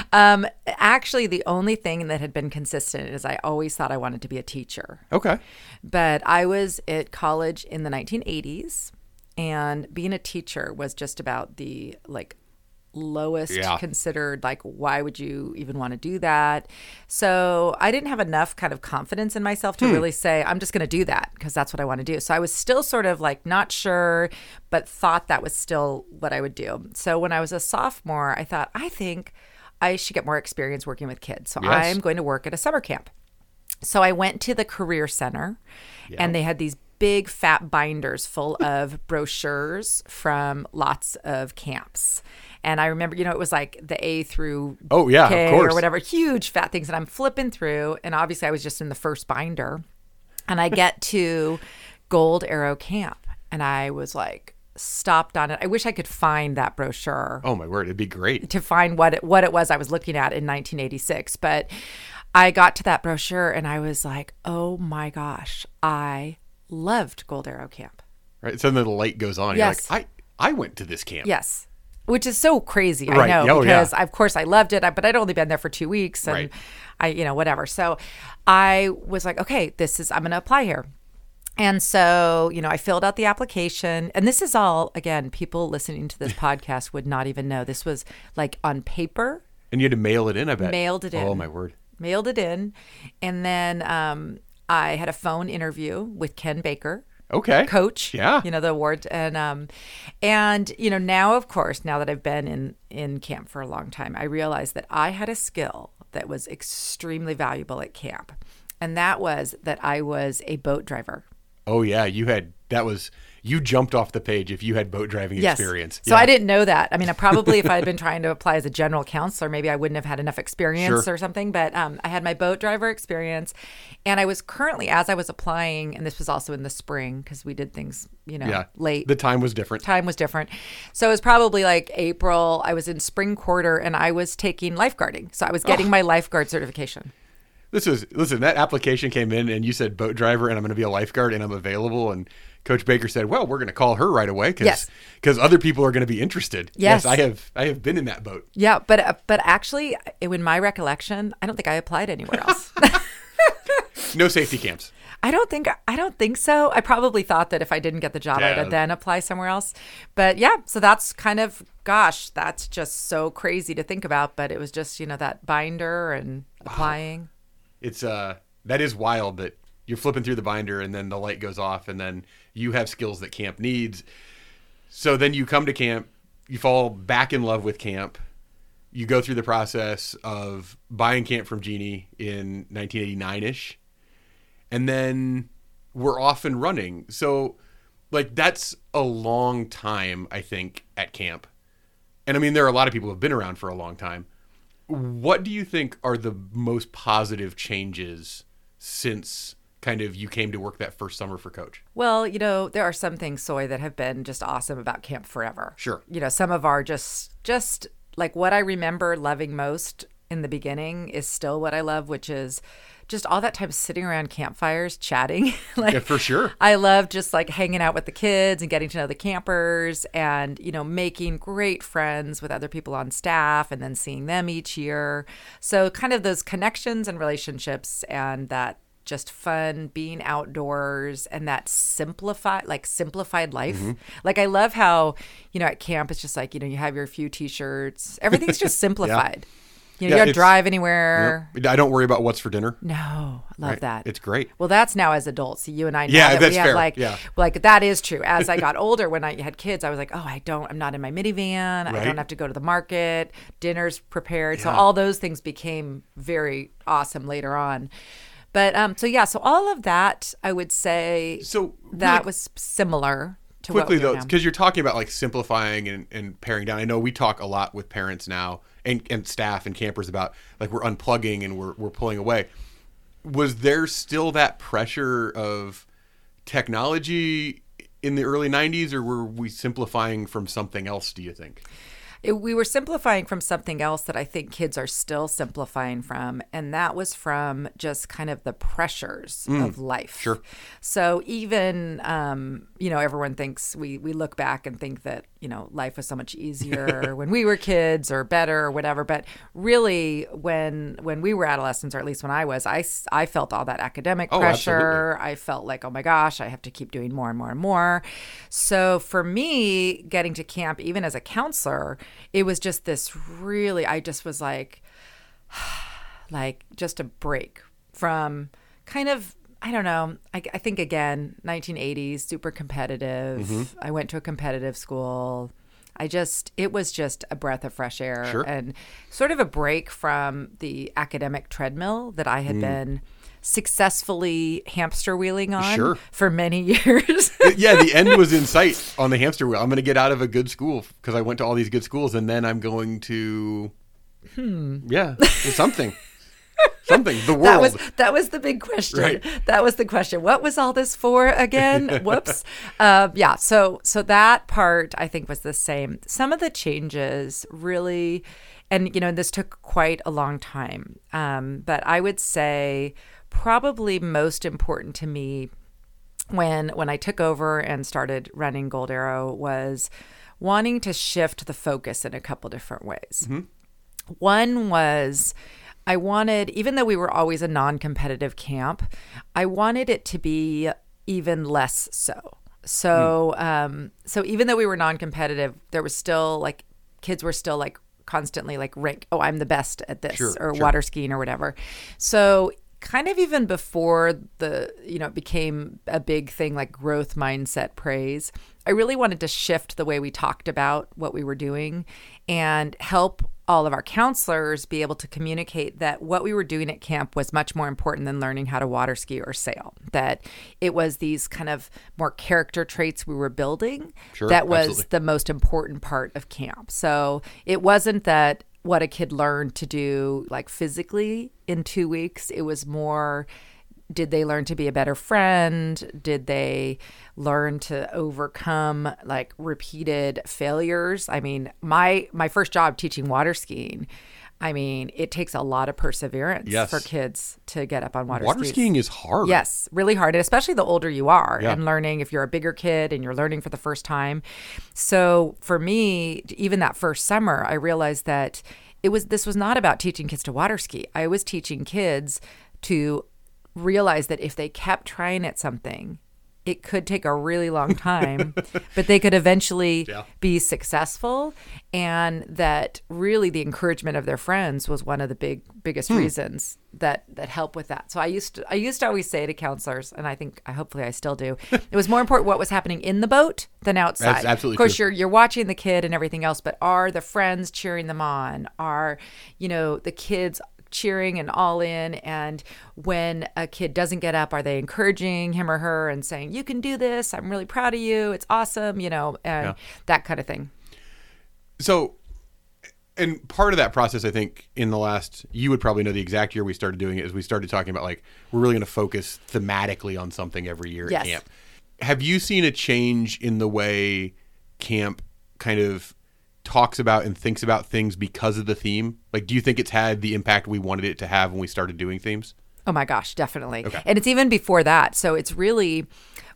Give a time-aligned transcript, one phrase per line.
[0.12, 4.22] um, actually, the only thing that had been consistent is I always thought I wanted
[4.22, 5.38] to be a teacher Okay.
[5.82, 8.92] but I was at college in the 1980s,
[9.36, 12.36] and being a teacher was just about the like
[12.96, 13.76] lowest Yeah.
[13.78, 16.68] considered like why would you even want to do that?
[17.06, 19.92] So i didn't have enough kind of confidence in myself to hmm.
[19.92, 22.18] really say i'm just going to do that because that's what i want to do.
[22.20, 24.30] So i was still sort of like not sure
[24.70, 26.88] but thought that was still what i would do.
[26.94, 29.32] So when i was a sophomore i thought i think
[29.80, 31.50] i should get more experience working with kids.
[31.52, 31.94] So Yes.
[31.94, 33.10] i'm going to work at a summer camp.
[33.82, 35.58] So I went to the career center
[36.16, 42.22] and they had these big fat binders full of brochures from lots of camps.
[42.66, 45.50] And I remember, you know, it was like the A through Oh, yeah, of K
[45.50, 45.72] course.
[45.72, 46.88] or whatever, huge fat things.
[46.88, 49.82] And I'm flipping through, and obviously I was just in the first binder.
[50.48, 51.58] And I get to
[52.08, 55.58] Gold Arrow Camp, and I was like stopped on it.
[55.62, 58.50] I wish I could find that brochure Oh my word, it'd be great.
[58.50, 61.36] to find what it, what it was I was looking at in 1986.
[61.36, 61.70] But
[62.34, 66.36] I got to that brochure and I was like, oh my gosh, I
[66.68, 68.02] loved Gold Arrow Camp.
[68.42, 68.60] Right.
[68.60, 69.56] So then the light goes on.
[69.56, 69.86] Yes.
[69.88, 70.08] You're like,
[70.38, 71.26] I I went to this camp.
[71.26, 71.66] Yes.
[72.06, 73.30] Which is so crazy, Right.
[73.30, 73.80] I know, Oh, yeah.
[73.82, 76.34] because of course I loved it, but I'd only been there for two weeks, and
[76.34, 76.52] Right.
[77.00, 77.66] I, you know, whatever.
[77.66, 77.98] So
[78.46, 80.86] I was like, okay, this is I'm going to apply here,
[81.58, 85.68] and so you know, I filled out the application, and this is all again, people
[85.68, 88.04] listening to this podcast would not even know this was
[88.36, 89.42] like on paper,
[89.72, 90.48] And you had to mail it in.
[90.48, 90.70] I bet.
[90.70, 91.22] Mailed it in.
[91.26, 91.74] Oh my word.
[91.98, 92.72] mailed it in,
[93.20, 94.38] and then um,
[94.68, 97.66] I had a phone interview with Ken Baker, Okay.
[97.66, 98.14] coach.
[98.14, 98.40] Yeah.
[98.44, 99.68] you know the award, and um,
[100.22, 103.66] and you know now, of course, now that I've been in in camp for a
[103.66, 108.32] long time, I realized that I had a skill that was extremely valuable at camp,
[108.80, 111.24] and that was that I was a boat driver.
[111.66, 113.10] Oh yeah, you had that was
[113.46, 115.58] you jumped off the page if you had boat driving Yes.
[115.60, 116.00] experience.
[116.04, 116.20] So Yeah.
[116.20, 116.88] I didn't know that.
[116.90, 119.48] I mean, I probably if I had been trying to apply as a general counselor,
[119.48, 121.14] maybe I wouldn't have had enough experience Sure.
[121.14, 121.52] or something.
[121.52, 123.54] But um, I had my boat driver experience,
[124.04, 127.20] and I was currently as I was applying, and this was also in the spring
[127.20, 128.64] because we did things, you know, Yeah.
[128.76, 129.06] late.
[129.06, 129.84] The time was different.
[129.84, 130.50] time was different.
[130.92, 132.62] So it was probably like April.
[132.64, 135.34] I was in spring quarter, and I was taking lifeguarding.
[135.34, 135.68] So I was Oh.
[135.68, 137.12] getting my lifeguard certification.
[137.72, 138.40] This is listen.
[138.40, 140.88] That application came in, and you said boat driver, and I'm going to be a
[140.88, 142.10] lifeguard, and I'm available.
[142.12, 142.28] And
[142.66, 144.66] Coach Baker said, "Well, we're going to call her right away because
[145.24, 145.38] Yes.
[145.38, 147.06] other people are going to be interested." Yes.
[147.06, 148.46] I have I have been in that boat.
[148.52, 152.72] Yeah, but uh, but actually, in my recollection, I don't think I applied anywhere else.
[154.14, 154.92] No safety camps.
[155.22, 156.70] I don't think I don't think so.
[156.72, 158.60] I probably thought that if I didn't get the job, Yeah.
[158.62, 159.74] I'd then apply somewhere else.
[160.14, 164.36] But yeah, so that's kind of gosh, that's just so crazy to think about.
[164.36, 167.28] But it was just you know that binder and applying.
[167.80, 171.38] It's uh that is wild that you're flipping through the binder and then the light
[171.40, 172.24] goes off and then
[172.56, 174.02] you have skills that camp needs.
[174.88, 176.08] So then you come to camp,
[176.48, 178.18] you fall back in love with camp.
[178.90, 183.74] You go through the process of buying camp from Genie in 1989ish.
[184.70, 185.50] And then
[185.92, 187.04] we're off and running.
[187.08, 187.56] So
[188.10, 191.46] like that's a long time I think at camp.
[192.26, 193.74] And I mean there are a lot of people who have been around for a
[193.74, 194.26] long time
[194.86, 198.44] what do you think are the most positive changes
[198.78, 199.56] since
[199.86, 202.82] kind of you came to work that first summer for coach Well, you know, there
[202.82, 205.74] are some things, Soy, that have been just awesome about Camp Forever.
[205.76, 206.02] Sure.
[206.10, 210.48] You know, some of our just just like what I remember loving most in the
[210.48, 212.60] beginning is still what I love, which is
[213.06, 215.54] just all that time sitting around campfires chatting.
[215.76, 216.54] like Yeah, for sure.
[216.60, 220.04] I love just like hanging out with the kids and getting to know the campers
[220.06, 224.48] and, you know, making great friends with other people on staff and then seeing them
[224.48, 225.26] each year.
[225.60, 231.68] So, kind of those connections and relationships and that just fun being outdoors and that
[231.68, 233.92] simplified like simplified life Mm-hmm.
[234.24, 235.14] like i love how
[235.52, 238.58] you know at camp it's just like you know you have your few t-shirts everything's
[238.58, 239.46] just simplified
[239.98, 242.76] you know Yeah, you don't drive anywhere I don't worry about what's for dinner.
[242.82, 243.80] no i love Right.
[243.80, 244.50] that It's great.
[244.58, 245.62] well, that's now as adults.
[245.62, 246.06] See, you and I.
[246.06, 246.74] Now Yeah, that that's we have fair.
[246.74, 247.16] Like, Yeah.
[247.36, 248.20] like that is true.
[248.22, 250.70] As I got older, when I had kids, I was like, oh, I don't.
[250.70, 251.86] I'm not in my minivan.
[251.86, 253.30] I don't have to go to the market.
[253.60, 254.60] Dinner's prepared.
[254.60, 257.88] So all those things became very awesome later on.
[258.56, 262.48] But um, so yeah, so all of that, I would say So that really was
[262.56, 266.78] similar to quickly though, because you're talking about like simplifying and, and paring down.
[266.78, 270.32] I know we talk a lot with parents now and, and staff and campers about
[270.58, 272.46] like we're unplugging and we're we're pulling away.
[273.22, 275.86] Was there still that pressure of
[276.46, 277.62] technology
[278.02, 281.12] in the early '90s, or were we simplifying from something else?
[281.12, 281.60] Do you think?
[282.26, 286.42] It, we were simplifying from something else that I think kids are still simplifying from,
[286.52, 290.16] and that was from just kind of the pressures of life.
[290.18, 290.38] Mm, sure.
[290.80, 295.48] So even um, you know, everyone thinks we we look back and think that you
[295.48, 299.04] know life was so much easier when we were kids or better or whatever.
[299.04, 303.26] But really, when when we were adolescents, or at least when I was, I I
[303.26, 305.16] felt all that academic Oh, pressure.
[305.20, 307.60] I felt like, oh my gosh, I have to keep doing more and more and
[307.60, 308.02] more.
[308.50, 311.98] So for me, getting to camp, even as a counselor,
[312.32, 314.82] it was just this really, I just was like,
[316.30, 318.50] like just a break from
[318.84, 323.40] kind of, I don't know, I, I think again, 1980s, super competitive.
[323.40, 323.78] Mm-hmm.
[323.80, 325.50] I went to a competitive school.
[325.96, 328.42] I just, it was just a breath of fresh air Sure.
[328.42, 328.74] and
[329.10, 332.44] sort of a break from the academic treadmill that I Mm.
[332.44, 333.00] had been
[333.46, 335.98] successfully hamster wheeling on Sure.
[336.10, 337.30] for many years.
[337.56, 339.60] yeah, the end was in sight on the hamster wheel.
[339.60, 341.68] I'm going to get out of a good school because I went to all these
[341.70, 343.70] good schools, and then I'm going to,
[344.34, 345.94] hmm, yeah, something,
[346.84, 347.16] something.
[347.26, 347.44] The world.
[347.44, 349.00] that was that was the big question.
[349.00, 349.24] Right.
[349.46, 350.22] That was the question.
[350.22, 351.88] What was all this for again?
[352.04, 352.44] Whoops.
[352.80, 353.36] Uh, yeah.
[353.36, 355.98] So so that part I think was the same.
[356.06, 358.24] Some of the changes really,
[358.70, 360.98] and you know this took quite a long time.
[361.12, 362.94] Um, but I would say
[363.42, 365.50] probably most important to me
[366.30, 369.90] when when I took over and started running Gold Arrow was
[370.40, 373.28] wanting to shift the focus in a couple different ways.
[374.18, 375.34] One was
[375.86, 378.82] I wanted, even though we were always a non competitive camp,
[379.36, 380.70] I wanted it to be
[381.06, 382.38] even less so.
[382.64, 386.64] So, um, so even though we were non competitive, there was still like
[387.02, 390.54] kids were still like constantly like rank, oh, I'm the best at this Sure, or
[390.54, 390.62] sure.
[390.62, 391.54] water skiing or whatever.
[391.98, 397.14] So, kind of even before the you know it became a big thing like growth
[397.14, 398.32] mindset praise
[398.66, 401.84] i really wanted to shift the way we talked about what we were doing
[402.28, 406.68] and help all of our counselors be able to communicate that what we were doing
[406.68, 410.22] at camp was much more important than learning how to water ski or sail that
[410.60, 414.86] it was these kind of more character traits we were building Sure, that was absolutely.
[414.90, 419.64] the most important part of camp so it wasn't that what a kid learned to
[419.66, 423.26] do like physically in two weeks it was more
[423.92, 426.76] did they learn to be a better friend did they
[427.16, 433.86] learn to overcome like repeated failures i mean my my first job teaching water skiing
[434.40, 436.68] i mean it takes a lot of perseverance Yes.
[436.68, 438.50] for kids to get up on water, water skis.
[438.50, 439.28] skiing is hard.
[439.28, 441.52] Yes, really hard, and especially the older you are Yeah.
[441.52, 444.20] and learning if you're a bigger kid and you're learning for the first time.
[444.74, 448.42] So for me, even that first summer, I realized that
[448.82, 450.86] it was this was not about teaching kids to water ski.
[450.94, 452.20] I was teaching kids
[452.62, 453.04] to
[453.54, 455.98] realize that if they kept trying at something,
[456.46, 458.32] it could take a really long time,
[458.76, 460.04] but they could eventually Yeah.
[460.20, 461.34] be successful
[461.74, 465.98] and that really the encouragement of their friends was one of the big biggest Hmm.
[465.98, 467.90] reasons that that help with that.
[467.90, 470.52] So I used to I used to always say to counselors and I think I
[470.52, 471.36] hopefully I still do.
[471.50, 474.14] it was more important what was happening in the boat than outside.
[474.16, 474.86] That's absolutely Of course true.
[474.86, 478.48] you're you're watching the kid and everything else, but are the friends cheering them on?
[478.58, 478.98] Are,
[479.38, 482.42] you know, the kids cheering and all in and
[482.74, 486.42] when a kid doesn't get up are they encouraging him or her and saying you
[486.44, 489.54] can do this i'm really proud of you it's awesome you know and Yeah.
[489.86, 490.50] that kind of thing
[491.60, 491.94] So,
[492.98, 496.00] and part of that process, I think, in the last, you would probably know the
[496.00, 498.60] exact year we started doing it, is we started talking about like we're really going
[498.60, 501.02] to focus thematically on something every year Yes.
[501.02, 501.24] at camp.
[501.80, 504.14] Have you seen a change in the way
[504.58, 505.00] camp
[505.38, 505.94] kind of
[506.46, 508.98] talks about and thinks about things because of the theme?
[509.12, 511.46] Like, do you think it's had the impact we wanted it to have when we
[511.46, 512.34] started doing themes?
[512.66, 513.66] Oh my gosh, definitely.
[513.66, 513.82] Okay.
[513.84, 514.94] And it's even before that.
[514.94, 515.86] So it's really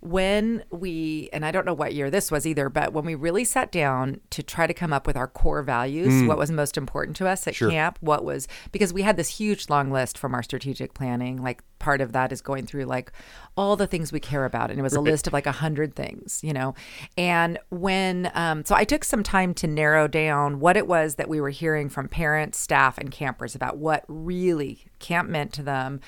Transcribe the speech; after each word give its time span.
when 0.00 0.64
we, 0.70 1.28
and 1.32 1.44
I 1.44 1.50
don't 1.50 1.66
know 1.66 1.74
what 1.74 1.94
year 1.94 2.10
this 2.10 2.30
was 2.30 2.46
either, 2.46 2.68
but 2.68 2.92
when 2.92 3.04
we 3.04 3.14
really 3.14 3.44
sat 3.44 3.72
down 3.72 4.20
to 4.30 4.42
try 4.42 4.66
to 4.66 4.74
come 4.74 4.92
up 4.92 5.06
with 5.06 5.16
our 5.16 5.26
core 5.26 5.62
values, 5.62 6.12
mm. 6.12 6.26
what 6.26 6.38
was 6.38 6.50
most 6.50 6.76
important 6.76 7.16
to 7.18 7.28
us 7.28 7.46
at 7.46 7.54
camp, 7.54 7.98
what 8.00 8.24
was, 8.24 8.48
because 8.72 8.92
we 8.92 9.02
had 9.02 9.16
this 9.16 9.28
huge 9.28 9.68
long 9.68 9.90
list 9.90 10.16
from 10.16 10.34
our 10.34 10.42
strategic 10.42 10.94
planning. 10.94 11.42
Like 11.42 11.62
part 11.80 12.00
of 12.00 12.12
that 12.12 12.30
is 12.30 12.40
going 12.40 12.66
through 12.66 12.84
like 12.84 13.10
all 13.56 13.74
the 13.74 13.88
things 13.88 14.12
we 14.12 14.20
care 14.20 14.44
about. 14.44 14.70
And 14.70 14.78
it 14.78 14.82
was 14.82 14.94
a 14.94 15.00
list 15.00 15.26
of 15.26 15.32
like 15.32 15.46
a 15.46 15.52
hundred 15.52 15.96
things, 15.96 16.38
you 16.44 16.52
know? 16.52 16.74
And 17.18 17.58
when, 17.70 18.30
um, 18.34 18.64
so 18.64 18.76
I 18.76 18.84
took 18.84 19.02
some 19.02 19.24
time 19.24 19.52
to 19.54 19.66
narrow 19.66 20.06
down 20.06 20.60
what 20.60 20.76
it 20.76 20.86
was 20.86 21.16
that 21.16 21.28
we 21.28 21.40
were 21.40 21.50
hearing 21.50 21.88
from 21.88 22.06
parents, 22.06 22.58
staff, 22.58 22.96
and 22.98 23.10
campers 23.10 23.56
about 23.56 23.78
what 23.78 24.04
really 24.06 24.84
camp 25.00 25.28
meant 25.28 25.52
to 25.54 25.64
them 25.64 26.00